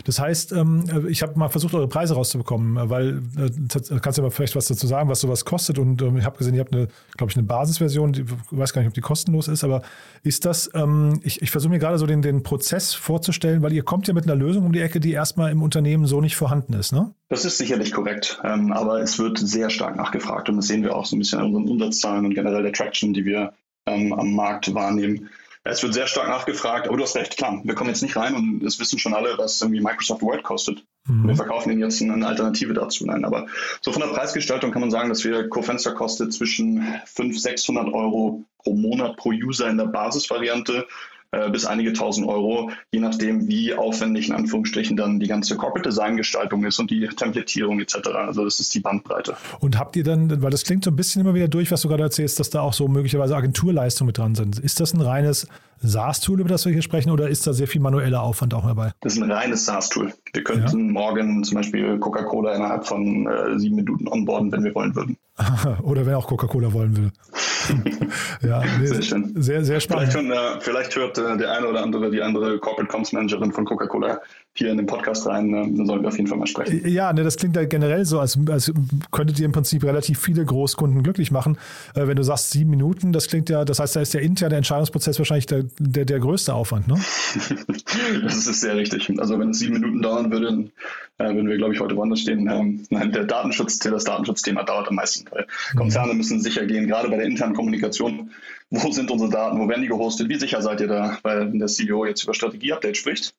Das 0.05 0.19
heißt, 0.19 0.53
ähm, 0.53 0.85
ich 1.09 1.21
habe 1.21 1.37
mal 1.37 1.49
versucht, 1.49 1.73
eure 1.73 1.87
Preise 1.87 2.13
rauszubekommen, 2.13 2.89
weil 2.89 3.21
äh, 3.37 3.99
kannst 3.99 4.17
du 4.17 4.21
aber 4.21 4.31
vielleicht 4.31 4.55
was 4.55 4.67
dazu 4.67 4.87
sagen, 4.87 5.09
was 5.09 5.21
sowas 5.21 5.45
kostet. 5.45 5.77
Und 5.77 6.01
ähm, 6.01 6.17
ich 6.17 6.25
habe 6.25 6.37
gesehen, 6.37 6.53
ihr 6.53 6.61
habt 6.61 6.73
eine, 6.73 6.87
glaube 7.17 7.31
ich, 7.31 7.37
eine 7.37 7.45
Basisversion, 7.45 8.13
ich 8.13 8.23
weiß 8.51 8.73
gar 8.73 8.81
nicht, 8.81 8.87
ob 8.87 8.93
die 8.93 9.01
kostenlos 9.01 9.47
ist, 9.47 9.63
aber 9.63 9.81
ist 10.23 10.45
das, 10.45 10.69
ähm, 10.73 11.19
ich, 11.23 11.41
ich 11.41 11.51
versuche 11.51 11.71
mir 11.71 11.79
gerade 11.79 11.97
so 11.97 12.05
den, 12.05 12.21
den 12.21 12.43
Prozess 12.43 12.93
vorzustellen, 12.93 13.61
weil 13.61 13.73
ihr 13.73 13.83
kommt 13.83 14.07
ja 14.07 14.13
mit 14.13 14.23
einer 14.23 14.35
Lösung 14.35 14.65
um 14.65 14.73
die 14.73 14.81
Ecke, 14.81 14.99
die 14.99 15.11
erstmal 15.11 15.51
im 15.51 15.61
Unternehmen 15.61 16.05
so 16.05 16.21
nicht 16.21 16.35
vorhanden 16.35 16.73
ist, 16.73 16.93
ne? 16.93 17.13
Das 17.27 17.45
ist 17.45 17.59
sicherlich 17.59 17.91
korrekt, 17.91 18.39
aber 18.41 19.01
es 19.01 19.19
wird 19.19 19.37
sehr 19.37 19.69
stark 19.69 19.95
nachgefragt 19.95 20.49
und 20.49 20.55
das 20.57 20.65
sehen 20.65 20.81
wir 20.81 20.95
auch 20.95 21.05
so 21.05 21.15
ein 21.15 21.19
bisschen 21.19 21.37
an 21.37 21.45
unseren 21.45 21.69
Umsatzzahlen 21.69 22.25
und 22.25 22.33
generell 22.33 22.63
der 22.63 22.73
Traction, 22.73 23.13
die 23.13 23.23
wir 23.23 23.53
am 23.85 24.33
Markt 24.33 24.73
wahrnehmen. 24.73 25.29
Es 25.69 25.83
wird 25.83 25.93
sehr 25.93 26.07
stark 26.07 26.27
nachgefragt, 26.27 26.87
aber 26.87 26.97
du 26.97 27.03
hast 27.03 27.15
recht, 27.15 27.37
klar, 27.37 27.61
wir 27.63 27.75
kommen 27.75 27.89
jetzt 27.89 28.01
nicht 28.01 28.15
rein 28.15 28.35
und 28.35 28.63
es 28.63 28.79
wissen 28.79 28.97
schon 28.99 29.13
alle, 29.13 29.37
was 29.37 29.61
irgendwie 29.61 29.81
Microsoft 29.81 30.21
Word 30.21 30.43
kostet. 30.43 30.83
Mhm. 31.05 31.27
Wir 31.27 31.35
verkaufen 31.35 31.71
ihnen 31.71 31.81
jetzt 31.81 32.01
eine 32.01 32.25
Alternative 32.25 32.73
dazu. 32.73 33.05
Nein, 33.05 33.23
aber 33.23 33.47
so 33.81 33.91
von 33.91 34.01
der 34.01 34.09
Preisgestaltung 34.09 34.71
kann 34.71 34.81
man 34.81 34.91
sagen, 34.91 35.09
dass 35.09 35.23
wir 35.23 35.47
CoFenster 35.47 35.93
kostet 35.93 36.33
zwischen 36.33 36.83
500, 37.05 37.39
600 37.39 37.93
Euro 37.93 38.45
pro 38.57 38.73
Monat 38.73 39.17
pro 39.17 39.29
User 39.29 39.69
in 39.69 39.77
der 39.77 39.85
Basisvariante 39.85 40.87
äh, 41.31 41.49
bis 41.51 41.65
einige 41.65 41.93
tausend 41.93 42.27
Euro, 42.27 42.71
je 42.91 42.99
nachdem, 42.99 43.47
wie 43.47 43.75
aufwendig 43.75 44.29
in 44.29 44.35
Anführungsstrichen 44.35 44.97
dann 44.97 45.19
die 45.19 45.27
ganze 45.27 45.55
Corporate 45.55 45.87
Design 45.87 46.17
Gestaltung 46.17 46.63
ist 46.65 46.79
und 46.79 46.89
die 46.89 47.07
Templatierung 47.07 47.79
etc. 47.79 48.07
Also 48.15 48.45
das 48.45 48.59
ist 48.59 48.73
die 48.73 48.79
Bandbreite. 48.79 49.35
Und 49.59 49.77
habt 49.77 49.95
ihr 49.95 50.03
dann, 50.03 50.41
weil 50.41 50.49
das 50.49 50.63
klingt 50.63 50.83
so 50.83 50.89
ein 50.89 50.95
bisschen 50.95 51.21
immer 51.21 51.35
wieder 51.35 51.47
durch, 51.47 51.71
was 51.71 51.81
du 51.81 51.87
gerade 51.87 52.03
erzählst, 52.03 52.39
dass 52.39 52.49
da 52.49 52.61
auch 52.61 52.73
so 52.73 52.87
möglicherweise 52.87 53.35
Agenturleistungen 53.35 54.07
mit 54.07 54.17
dran 54.17 54.33
sind. 54.33 54.57
Ist 54.57 54.79
das 54.79 54.93
ein 54.93 55.01
reines 55.01 55.47
SaaS-Tool, 55.81 56.39
über 56.39 56.49
das 56.49 56.65
wir 56.65 56.73
hier 56.73 56.81
sprechen, 56.81 57.11
oder 57.11 57.29
ist 57.29 57.45
da 57.45 57.53
sehr 57.53 57.67
viel 57.67 57.81
manueller 57.81 58.21
Aufwand 58.21 58.53
auch 58.53 58.65
dabei? 58.65 58.91
Das 59.01 59.13
ist 59.13 59.21
ein 59.21 59.31
reines 59.31 59.65
SaaS-Tool. 59.65 60.13
Wir 60.33 60.43
könnten 60.43 60.87
ja. 60.87 60.91
morgen 60.91 61.43
zum 61.43 61.55
Beispiel 61.55 61.99
Coca-Cola 61.99 62.55
innerhalb 62.55 62.85
von 62.85 63.27
äh, 63.27 63.57
sieben 63.59 63.75
Minuten 63.75 64.07
onboarden, 64.07 64.51
wenn 64.51 64.63
wir 64.63 64.73
wollen 64.75 64.95
würden. 64.95 65.17
oder 65.83 66.05
wenn 66.05 66.15
auch 66.15 66.27
Coca-Cola 66.27 66.73
wollen 66.73 66.97
will. 66.97 67.11
ja, 68.41 68.63
nee, 68.79 68.85
sehr 68.85 69.01
schön. 69.01 69.33
Sehr, 69.41 69.63
sehr 69.63 69.79
spannend. 69.79 70.11
Vielleicht, 70.11 70.29
hört, 70.29 70.57
äh, 70.57 70.61
vielleicht 70.61 70.95
hört 70.95 71.17
äh, 71.17 71.37
der 71.37 71.51
eine 71.51 71.67
oder 71.67 71.83
andere 71.83 72.11
die 72.11 72.21
andere 72.21 72.59
Corporate 72.59 72.91
Comms 72.91 73.11
Managerin 73.13 73.51
von 73.51 73.65
Coca-Cola 73.65 74.19
hier 74.53 74.71
in 74.71 74.77
den 74.77 74.85
Podcast 74.85 75.25
rein, 75.27 75.53
äh, 75.53 75.61
dann 75.61 75.85
sollten 75.85 76.03
wir 76.03 76.09
auf 76.09 76.17
jeden 76.17 76.27
Fall 76.27 76.37
mal 76.37 76.47
sprechen. 76.47 76.87
Ja, 76.87 77.13
ne, 77.13 77.23
das 77.23 77.37
klingt 77.37 77.55
ja 77.55 77.65
generell 77.65 78.05
so, 78.05 78.19
als, 78.19 78.37
als 78.49 78.71
könntet 79.11 79.39
ihr 79.39 79.45
im 79.45 79.51
Prinzip 79.51 79.83
relativ 79.83 80.19
viele 80.19 80.43
Großkunden 80.43 81.01
glücklich 81.03 81.31
machen. 81.31 81.57
Äh, 81.95 82.07
wenn 82.07 82.17
du 82.17 82.23
sagst 82.23 82.51
sieben 82.51 82.69
Minuten, 82.69 83.13
das 83.13 83.27
klingt 83.27 83.49
ja, 83.49 83.63
das 83.63 83.79
heißt, 83.79 83.95
da 83.95 84.01
ist 84.01 84.13
der 84.13 84.21
interne 84.21 84.55
Entscheidungsprozess 84.55 85.17
wahrscheinlich 85.17 85.45
der, 85.45 85.63
der, 85.79 86.05
der 86.05 86.19
größte 86.19 86.53
Aufwand, 86.53 86.87
ne? 86.87 86.95
das 88.23 88.47
ist 88.47 88.61
sehr 88.61 88.75
richtig. 88.75 89.11
Also 89.17 89.39
wenn 89.39 89.51
es 89.51 89.59
sieben 89.59 89.75
Minuten 89.75 90.01
dauern 90.01 90.31
würde, 90.31 90.65
äh, 91.19 91.33
würden 91.33 91.47
wir, 91.47 91.57
glaube 91.57 91.73
ich, 91.73 91.79
heute 91.79 91.95
woanders 91.95 92.21
stehen. 92.21 92.49
Ähm, 92.49 92.85
nein, 92.89 93.11
der 93.11 93.25
Datenschutz, 93.25 93.79
das 93.79 94.03
Datenschutzthema 94.03 94.63
dauert 94.63 94.87
am 94.87 94.95
meisten, 94.95 95.25
weil 95.31 95.45
mhm. 95.73 95.77
Konzerne 95.77 96.13
müssen 96.13 96.41
sicher 96.41 96.65
gehen, 96.65 96.87
gerade 96.87 97.09
bei 97.09 97.17
der 97.17 97.25
internen 97.25 97.55
Kommunikation. 97.59 98.31
Wo 98.69 98.89
sind 98.91 99.11
unsere 99.11 99.29
Daten? 99.29 99.59
Wo 99.59 99.67
werden 99.67 99.81
die 99.81 99.89
gehostet? 99.89 100.29
Wie 100.29 100.39
sicher 100.39 100.61
seid 100.61 100.79
ihr 100.79 100.87
da? 100.87 101.19
Weil 101.23 101.51
der 101.51 101.67
CEO 101.67 102.05
jetzt 102.05 102.23
über 102.23 102.33
Strategie-Update 102.33 102.95
spricht, 102.95 103.33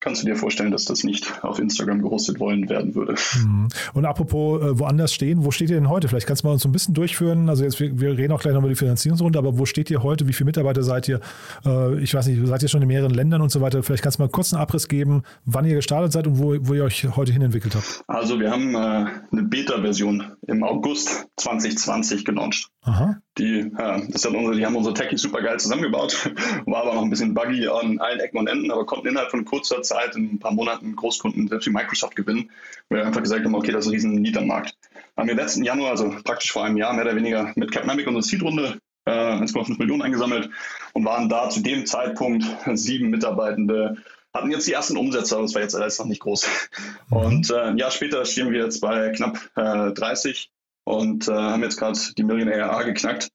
kannst 0.00 0.22
du 0.22 0.26
dir 0.26 0.34
vorstellen, 0.34 0.70
dass 0.70 0.86
das 0.86 1.04
nicht 1.04 1.44
auf 1.44 1.58
Instagram 1.58 2.02
gehostet 2.02 2.40
wollen 2.40 2.68
werden 2.68 2.94
würde. 2.94 3.14
Mhm. 3.36 3.68
Und 3.92 4.04
apropos 4.06 4.62
äh, 4.62 4.78
woanders 4.78 5.12
stehen, 5.12 5.44
wo 5.44 5.50
steht 5.50 5.70
ihr 5.70 5.76
denn 5.76 5.90
heute? 5.90 6.08
Vielleicht 6.08 6.26
kannst 6.26 6.42
du 6.42 6.48
mal 6.48 6.54
uns 6.54 6.62
so 6.62 6.68
ein 6.68 6.72
bisschen 6.72 6.94
durchführen. 6.94 7.48
Also 7.48 7.64
jetzt, 7.64 7.78
wir, 7.78 8.00
wir 8.00 8.16
reden 8.16 8.32
auch 8.32 8.40
gleich 8.40 8.54
noch 8.54 8.60
über 8.60 8.70
die 8.70 8.74
Finanzierungsrunde, 8.74 9.38
aber 9.38 9.58
wo 9.58 9.66
steht 9.66 9.90
ihr 9.90 10.02
heute? 10.02 10.26
Wie 10.26 10.32
viele 10.32 10.46
Mitarbeiter 10.46 10.82
seid 10.82 11.06
ihr? 11.06 11.20
Äh, 11.64 12.00
ich 12.00 12.14
weiß 12.14 12.26
nicht, 12.26 12.40
seid 12.46 12.62
ihr 12.62 12.68
schon 12.68 12.82
in 12.82 12.88
mehreren 12.88 13.12
Ländern 13.12 13.42
und 13.42 13.52
so 13.52 13.60
weiter? 13.60 13.82
Vielleicht 13.82 14.02
kannst 14.02 14.18
du 14.18 14.22
mal 14.22 14.30
kurz 14.30 14.52
einen 14.52 14.62
Abriss 14.62 14.88
geben, 14.88 15.22
wann 15.44 15.66
ihr 15.66 15.76
gestartet 15.76 16.12
seid 16.12 16.26
und 16.26 16.38
wo, 16.38 16.56
wo 16.60 16.74
ihr 16.74 16.84
euch 16.84 17.06
heute 17.14 17.32
hin 17.32 17.42
entwickelt 17.42 17.74
habt. 17.74 18.02
Also 18.06 18.40
wir 18.40 18.50
haben 18.50 18.74
äh, 18.74 18.78
eine 18.78 19.42
Beta-Version 19.42 20.32
im 20.46 20.64
August 20.64 21.26
2020 21.36 22.24
gelauncht. 22.24 22.68
Aha. 22.82 23.18
Die, 23.40 23.72
ja, 23.78 24.02
das 24.06 24.26
hat 24.26 24.34
unsere, 24.34 24.54
die 24.54 24.66
haben 24.66 24.76
unsere 24.76 24.94
Techies 24.94 25.22
super 25.22 25.40
geil 25.40 25.58
zusammengebaut, 25.58 26.30
war 26.66 26.82
aber 26.82 26.94
noch 26.94 27.02
ein 27.02 27.08
bisschen 27.08 27.32
buggy 27.32 27.66
an 27.68 27.98
allen 27.98 28.20
Ecken 28.20 28.38
und 28.38 28.46
Enden, 28.48 28.70
aber 28.70 28.84
konnten 28.84 29.08
innerhalb 29.08 29.30
von 29.30 29.46
kurzer 29.46 29.80
Zeit 29.80 30.14
in 30.14 30.34
ein 30.34 30.38
paar 30.38 30.52
Monaten 30.52 30.94
Großkunden 30.94 31.48
selbst 31.48 31.66
wie 31.66 31.70
Microsoft 31.70 32.16
gewinnen, 32.16 32.50
weil 32.90 32.98
wir 32.98 33.06
einfach 33.06 33.22
gesagt 33.22 33.42
haben, 33.42 33.54
okay, 33.54 33.72
das 33.72 33.86
ist 33.86 33.90
ein 33.90 33.94
riesen 33.94 34.12
Need 34.12 34.36
am 34.36 34.46
Markt. 34.46 34.76
Haben 35.16 35.28
wir 35.28 35.34
letzten 35.34 35.64
Januar, 35.64 35.92
also 35.92 36.14
praktisch 36.22 36.52
vor 36.52 36.64
einem 36.64 36.76
Jahr, 36.76 36.92
mehr 36.92 37.04
oder 37.04 37.16
weniger 37.16 37.52
mit 37.56 37.72
Capnamic 37.72 38.06
unsere 38.06 38.22
Seed-Runde 38.22 38.78
äh, 39.06 39.10
1,5 39.10 39.78
Millionen 39.78 40.02
eingesammelt 40.02 40.50
und 40.92 41.06
waren 41.06 41.30
da 41.30 41.48
zu 41.48 41.60
dem 41.60 41.86
Zeitpunkt 41.86 42.44
sieben 42.74 43.08
Mitarbeitende, 43.08 43.96
hatten 44.34 44.50
jetzt 44.50 44.68
die 44.68 44.74
ersten 44.74 44.98
Umsätze, 44.98 45.34
aber 45.34 45.44
das 45.44 45.54
war 45.54 45.62
jetzt 45.62 45.74
alles 45.74 45.98
noch 45.98 46.06
nicht 46.06 46.20
groß. 46.20 46.46
Und 47.10 47.50
äh, 47.50 47.60
ein 47.62 47.78
Jahr 47.78 47.90
später 47.90 48.24
stehen 48.24 48.52
wir 48.52 48.62
jetzt 48.62 48.80
bei 48.80 49.08
knapp 49.10 49.38
äh, 49.56 49.92
30 49.92 50.50
und 50.84 51.28
äh, 51.28 51.32
haben 51.32 51.62
jetzt 51.62 51.78
gerade 51.78 51.98
die 52.16 52.24
Million 52.24 52.52
ARA 52.52 52.82
geknackt. 52.82 53.30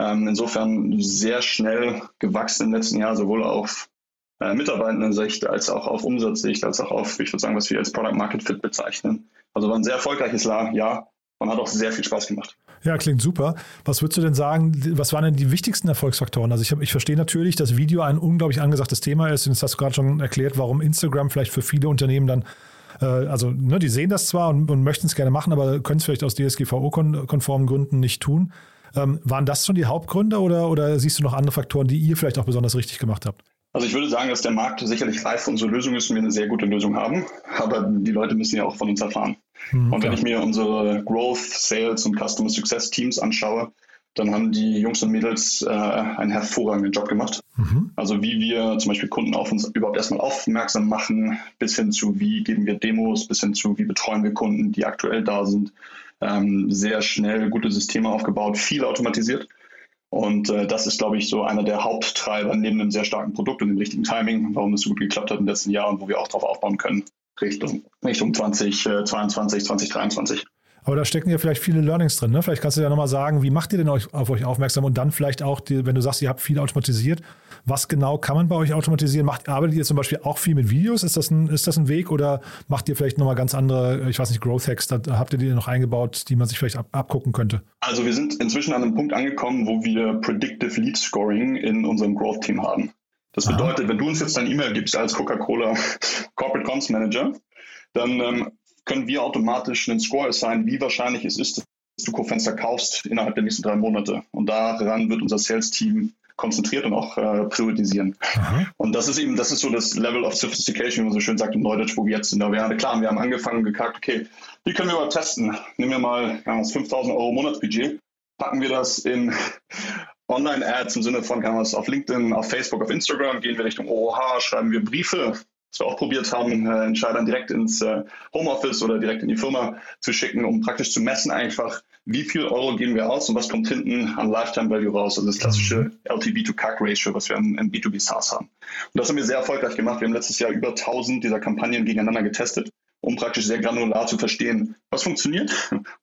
Ähm, 0.00 0.28
insofern 0.28 1.00
sehr 1.00 1.42
schnell 1.42 2.02
gewachsen 2.18 2.66
im 2.66 2.74
letzten 2.74 2.98
Jahr, 2.98 3.16
sowohl 3.16 3.44
auf 3.44 3.88
äh, 4.40 4.54
Mitarbeitendensicht 4.54 5.46
als 5.46 5.68
auch 5.68 5.86
auf 5.86 6.04
Umsatzsicht, 6.04 6.64
als 6.64 6.80
auch 6.80 6.90
auf, 6.90 7.20
ich 7.20 7.32
würde 7.32 7.40
sagen, 7.40 7.56
was 7.56 7.68
wir 7.70 7.78
als 7.78 7.92
Product 7.92 8.16
Market 8.16 8.42
Fit 8.42 8.62
bezeichnen. 8.62 9.28
Also 9.52 9.68
war 9.68 9.76
ein 9.76 9.84
sehr 9.84 9.94
erfolgreiches 9.94 10.44
Jahr 10.44 11.12
und 11.38 11.50
hat 11.50 11.58
auch 11.58 11.66
sehr 11.66 11.92
viel 11.92 12.04
Spaß 12.04 12.28
gemacht. 12.28 12.56
Ja, 12.82 12.96
klingt 12.96 13.20
super. 13.20 13.56
Was 13.84 14.00
würdest 14.00 14.16
du 14.16 14.22
denn 14.22 14.34
sagen, 14.34 14.72
was 14.96 15.12
waren 15.12 15.24
denn 15.24 15.36
die 15.36 15.50
wichtigsten 15.50 15.88
Erfolgsfaktoren? 15.88 16.50
Also 16.50 16.62
ich, 16.62 16.72
hab, 16.72 16.80
ich 16.80 16.92
verstehe 16.92 17.16
natürlich, 17.16 17.56
dass 17.56 17.76
Video 17.76 18.00
ein 18.00 18.16
unglaublich 18.16 18.62
angesagtes 18.62 19.00
Thema 19.00 19.28
ist. 19.28 19.46
Und 19.46 19.52
jetzt 19.52 19.62
hast 19.62 19.74
du 19.74 19.78
gerade 19.78 19.94
schon 19.94 20.20
erklärt, 20.20 20.56
warum 20.56 20.80
Instagram 20.80 21.28
vielleicht 21.28 21.52
für 21.52 21.60
viele 21.62 21.88
Unternehmen 21.88 22.26
dann 22.26 22.44
also 23.06 23.50
ne, 23.50 23.78
die 23.78 23.88
sehen 23.88 24.10
das 24.10 24.26
zwar 24.26 24.48
und, 24.50 24.70
und 24.70 24.82
möchten 24.82 25.06
es 25.06 25.14
gerne 25.14 25.30
machen, 25.30 25.52
aber 25.52 25.80
können 25.80 25.98
es 25.98 26.04
vielleicht 26.04 26.24
aus 26.24 26.34
DSGVO-konformen 26.34 27.66
Gründen 27.66 28.00
nicht 28.00 28.22
tun. 28.22 28.52
Ähm, 28.94 29.20
waren 29.24 29.46
das 29.46 29.64
schon 29.64 29.76
die 29.76 29.86
Hauptgründe 29.86 30.40
oder, 30.40 30.68
oder 30.68 30.98
siehst 30.98 31.18
du 31.18 31.22
noch 31.22 31.32
andere 31.32 31.52
Faktoren, 31.52 31.86
die 31.86 31.98
ihr 31.98 32.16
vielleicht 32.16 32.38
auch 32.38 32.44
besonders 32.44 32.74
richtig 32.76 32.98
gemacht 32.98 33.24
habt? 33.26 33.42
Also 33.72 33.86
ich 33.86 33.94
würde 33.94 34.08
sagen, 34.08 34.30
dass 34.30 34.42
der 34.42 34.50
Markt 34.50 34.80
sicherlich 34.80 35.24
reif 35.24 35.42
für 35.42 35.50
unsere 35.50 35.70
Lösung 35.70 35.94
ist 35.94 36.10
und 36.10 36.16
wir 36.16 36.22
eine 36.22 36.32
sehr 36.32 36.48
gute 36.48 36.66
Lösung 36.66 36.96
haben, 36.96 37.24
aber 37.56 37.82
die 37.88 38.10
Leute 38.10 38.34
müssen 38.34 38.56
ja 38.56 38.64
auch 38.64 38.74
von 38.74 38.90
uns 38.90 39.00
erfahren. 39.00 39.36
Mhm, 39.70 39.92
und 39.92 40.02
wenn 40.02 40.12
ich 40.12 40.22
mir 40.22 40.42
unsere 40.42 41.04
Growth, 41.04 41.38
Sales 41.38 42.04
und 42.04 42.16
Customer 42.18 42.48
Success 42.48 42.90
Teams 42.90 43.20
anschaue, 43.20 43.72
dann 44.14 44.32
haben 44.32 44.50
die 44.50 44.78
Jungs 44.78 45.02
und 45.02 45.12
Mädels 45.12 45.62
äh, 45.62 45.70
einen 45.70 46.32
hervorragenden 46.32 46.92
Job 46.92 47.08
gemacht. 47.08 47.40
Mhm. 47.56 47.92
Also 47.94 48.22
wie 48.22 48.40
wir 48.40 48.78
zum 48.78 48.90
Beispiel 48.90 49.08
Kunden 49.08 49.34
auf 49.34 49.52
uns 49.52 49.68
überhaupt 49.68 49.96
erstmal 49.96 50.20
aufmerksam 50.20 50.88
machen, 50.88 51.38
bis 51.58 51.76
hin 51.76 51.92
zu 51.92 52.18
wie 52.18 52.42
geben 52.42 52.66
wir 52.66 52.74
Demos, 52.74 53.28
bis 53.28 53.40
hin 53.40 53.54
zu 53.54 53.78
wie 53.78 53.84
betreuen 53.84 54.24
wir 54.24 54.34
Kunden, 54.34 54.72
die 54.72 54.84
aktuell 54.84 55.22
da 55.22 55.46
sind. 55.46 55.72
Ähm, 56.20 56.70
sehr 56.70 57.02
schnell 57.02 57.50
gute 57.50 57.70
Systeme 57.70 58.08
aufgebaut, 58.08 58.58
viel 58.58 58.84
automatisiert. 58.84 59.48
Und 60.10 60.50
äh, 60.50 60.66
das 60.66 60.88
ist, 60.88 60.98
glaube 60.98 61.16
ich, 61.16 61.28
so 61.28 61.44
einer 61.44 61.62
der 61.62 61.84
Haupttreiber 61.84 62.56
neben 62.56 62.80
einem 62.80 62.90
sehr 62.90 63.04
starken 63.04 63.32
Produkt 63.32 63.62
und 63.62 63.68
dem 63.68 63.78
richtigen 63.78 64.02
Timing, 64.02 64.54
warum 64.54 64.74
es 64.74 64.80
so 64.82 64.90
gut 64.90 64.98
geklappt 64.98 65.30
hat 65.30 65.38
im 65.38 65.46
letzten 65.46 65.70
Jahr 65.70 65.88
und 65.88 66.00
wo 66.00 66.08
wir 66.08 66.18
auch 66.18 66.26
darauf 66.26 66.42
aufbauen 66.42 66.78
können, 66.78 67.04
Richtung, 67.40 67.84
Richtung 68.04 68.34
2022, 68.34 69.64
2023. 69.64 70.44
Aber 70.84 70.96
da 70.96 71.04
stecken 71.04 71.30
ja 71.30 71.38
vielleicht 71.38 71.62
viele 71.62 71.80
Learnings 71.80 72.16
drin. 72.16 72.30
Ne? 72.30 72.42
Vielleicht 72.42 72.62
kannst 72.62 72.76
du 72.76 72.82
ja 72.82 72.88
nochmal 72.88 73.08
sagen, 73.08 73.42
wie 73.42 73.50
macht 73.50 73.72
ihr 73.72 73.78
denn 73.78 73.88
euch, 73.88 74.12
auf 74.14 74.30
euch 74.30 74.44
aufmerksam 74.44 74.84
und 74.84 74.96
dann 74.96 75.12
vielleicht 75.12 75.42
auch, 75.42 75.60
die, 75.60 75.86
wenn 75.86 75.94
du 75.94 76.00
sagst, 76.00 76.22
ihr 76.22 76.28
habt 76.28 76.40
viel 76.40 76.58
automatisiert, 76.58 77.20
was 77.64 77.88
genau 77.88 78.18
kann 78.18 78.36
man 78.36 78.48
bei 78.48 78.56
euch 78.56 78.72
automatisieren? 78.72 79.26
Macht, 79.26 79.48
arbeitet 79.48 79.76
ihr 79.76 79.84
zum 79.84 79.96
Beispiel 79.96 80.20
auch 80.22 80.38
viel 80.38 80.54
mit 80.54 80.70
Videos? 80.70 81.02
Ist 81.02 81.16
das 81.16 81.30
ein, 81.30 81.48
ist 81.48 81.66
das 81.66 81.76
ein 81.76 81.88
Weg 81.88 82.10
oder 82.10 82.40
macht 82.68 82.88
ihr 82.88 82.96
vielleicht 82.96 83.18
nochmal 83.18 83.34
ganz 83.34 83.54
andere, 83.54 84.08
ich 84.08 84.18
weiß 84.18 84.30
nicht, 84.30 84.40
Growth 84.40 84.66
Hacks, 84.68 84.86
da 84.86 85.00
habt 85.10 85.32
ihr 85.32 85.38
die 85.38 85.50
noch 85.50 85.68
eingebaut, 85.68 86.24
die 86.28 86.36
man 86.36 86.48
sich 86.48 86.58
vielleicht 86.58 86.76
ab, 86.76 86.88
abgucken 86.92 87.32
könnte? 87.32 87.62
Also 87.80 88.04
wir 88.04 88.14
sind 88.14 88.40
inzwischen 88.40 88.72
an 88.72 88.82
einem 88.82 88.94
Punkt 88.94 89.12
angekommen, 89.12 89.66
wo 89.66 89.84
wir 89.84 90.14
Predictive 90.20 90.80
Lead 90.80 90.96
Scoring 90.96 91.56
in 91.56 91.84
unserem 91.84 92.14
Growth 92.14 92.42
Team 92.42 92.62
haben. 92.62 92.92
Das 93.32 93.46
bedeutet, 93.46 93.84
Aha. 93.84 93.88
wenn 93.88 93.98
du 93.98 94.08
uns 94.08 94.20
jetzt 94.20 94.36
dein 94.36 94.50
E-Mail 94.50 94.72
gibst 94.72 94.96
als 94.96 95.14
Coca-Cola 95.14 95.74
Corporate 96.34 96.68
Comms 96.68 96.88
Manager, 96.88 97.32
dann 97.92 98.20
ähm, 98.20 98.52
können 98.84 99.06
wir 99.06 99.22
automatisch 99.22 99.88
einen 99.88 100.00
Score 100.00 100.28
assignen, 100.28 100.66
wie 100.66 100.80
wahrscheinlich 100.80 101.24
es 101.24 101.38
ist, 101.38 101.58
dass 101.58 102.04
du 102.04 102.12
Co-Fenster 102.12 102.54
kaufst 102.54 103.06
innerhalb 103.06 103.34
der 103.34 103.44
nächsten 103.44 103.62
drei 103.62 103.76
Monate. 103.76 104.22
Und 104.30 104.46
daran 104.46 105.10
wird 105.10 105.22
unser 105.22 105.38
Sales-Team 105.38 106.14
konzentriert 106.40 106.86
und 106.86 106.94
auch 106.94 107.18
äh, 107.18 107.44
priorisieren. 107.44 108.16
Aha. 108.20 108.66
Und 108.78 108.94
das 108.94 109.08
ist 109.08 109.18
eben, 109.18 109.36
das 109.36 109.52
ist 109.52 109.60
so 109.60 109.68
das 109.68 109.94
Level 109.94 110.24
of 110.24 110.34
Sophistication, 110.34 111.04
wie 111.04 111.08
man 111.08 111.12
so 111.12 111.20
schön 111.20 111.36
sagt 111.36 111.54
im 111.54 111.60
Neudeutsch, 111.60 111.96
wo 111.98 112.06
wir 112.06 112.16
jetzt 112.16 112.30
sind. 112.30 112.40
Wir 112.40 112.62
haben, 112.62 112.76
klar, 112.78 112.98
wir 112.98 113.08
haben 113.08 113.18
angefangen 113.18 113.58
und 113.58 113.64
gekackt, 113.64 113.98
okay, 113.98 114.26
wie 114.64 114.72
können 114.72 114.88
wir 114.88 114.94
mal 114.94 115.10
testen? 115.10 115.56
Nehmen 115.76 115.90
wir 115.90 115.98
mal 115.98 116.40
das 116.46 116.72
5000 116.72 117.14
Euro 117.14 117.32
Monatsbudget, 117.32 118.00
packen 118.38 118.62
wir 118.62 118.70
das 118.70 119.00
in 119.00 119.34
Online-Ads 120.28 120.96
im 120.96 121.02
Sinne 121.02 121.22
von, 121.22 121.42
kann 121.42 121.56
auf 121.56 121.88
LinkedIn, 121.88 122.32
auf 122.32 122.48
Facebook, 122.48 122.82
auf 122.82 122.90
Instagram, 122.90 123.40
gehen 123.40 123.58
wir 123.58 123.64
Richtung 123.66 123.88
OOH, 123.88 124.40
schreiben 124.40 124.70
wir 124.70 124.82
Briefe 124.82 125.34
was 125.70 125.80
wir 125.80 125.86
auch 125.86 125.96
probiert 125.96 126.32
haben, 126.32 126.66
äh, 126.66 126.84
Entscheidern 126.84 127.26
direkt 127.26 127.50
ins 127.50 127.80
äh, 127.80 128.02
Homeoffice 128.34 128.82
oder 128.82 128.98
direkt 128.98 129.22
in 129.22 129.28
die 129.28 129.36
Firma 129.36 129.76
zu 130.00 130.12
schicken, 130.12 130.44
um 130.44 130.60
praktisch 130.60 130.92
zu 130.92 131.00
messen 131.00 131.30
einfach, 131.30 131.82
wie 132.04 132.24
viel 132.24 132.44
Euro 132.44 132.76
geben 132.76 132.94
wir 132.94 133.10
aus 133.10 133.28
und 133.28 133.36
was 133.36 133.48
kommt 133.48 133.68
hinten 133.68 134.14
an 134.16 134.30
Lifetime 134.30 134.70
Value 134.70 134.92
raus, 134.92 135.18
also 135.18 135.28
das 135.28 135.38
klassische 135.38 135.76
mhm. 135.76 135.98
LTV 136.04 136.42
to 136.44 136.54
CAC 136.54 136.78
Ratio, 136.80 137.14
was 137.14 137.28
wir 137.28 137.36
im, 137.36 137.56
im 137.58 137.70
B2B 137.70 138.00
SaaS 138.00 138.32
haben. 138.32 138.46
Und 138.46 138.98
das 138.98 139.08
haben 139.08 139.16
wir 139.16 139.24
sehr 139.24 139.38
erfolgreich 139.38 139.76
gemacht. 139.76 140.00
Wir 140.00 140.08
haben 140.08 140.14
letztes 140.14 140.38
Jahr 140.38 140.50
über 140.50 140.68
1000 140.68 141.22
dieser 141.22 141.40
Kampagnen 141.40 141.84
gegeneinander 141.84 142.22
getestet 142.22 142.70
um 143.00 143.16
praktisch 143.16 143.46
sehr 143.46 143.58
granular 143.58 144.06
zu 144.06 144.18
verstehen, 144.18 144.76
was 144.90 145.02
funktioniert, 145.02 145.50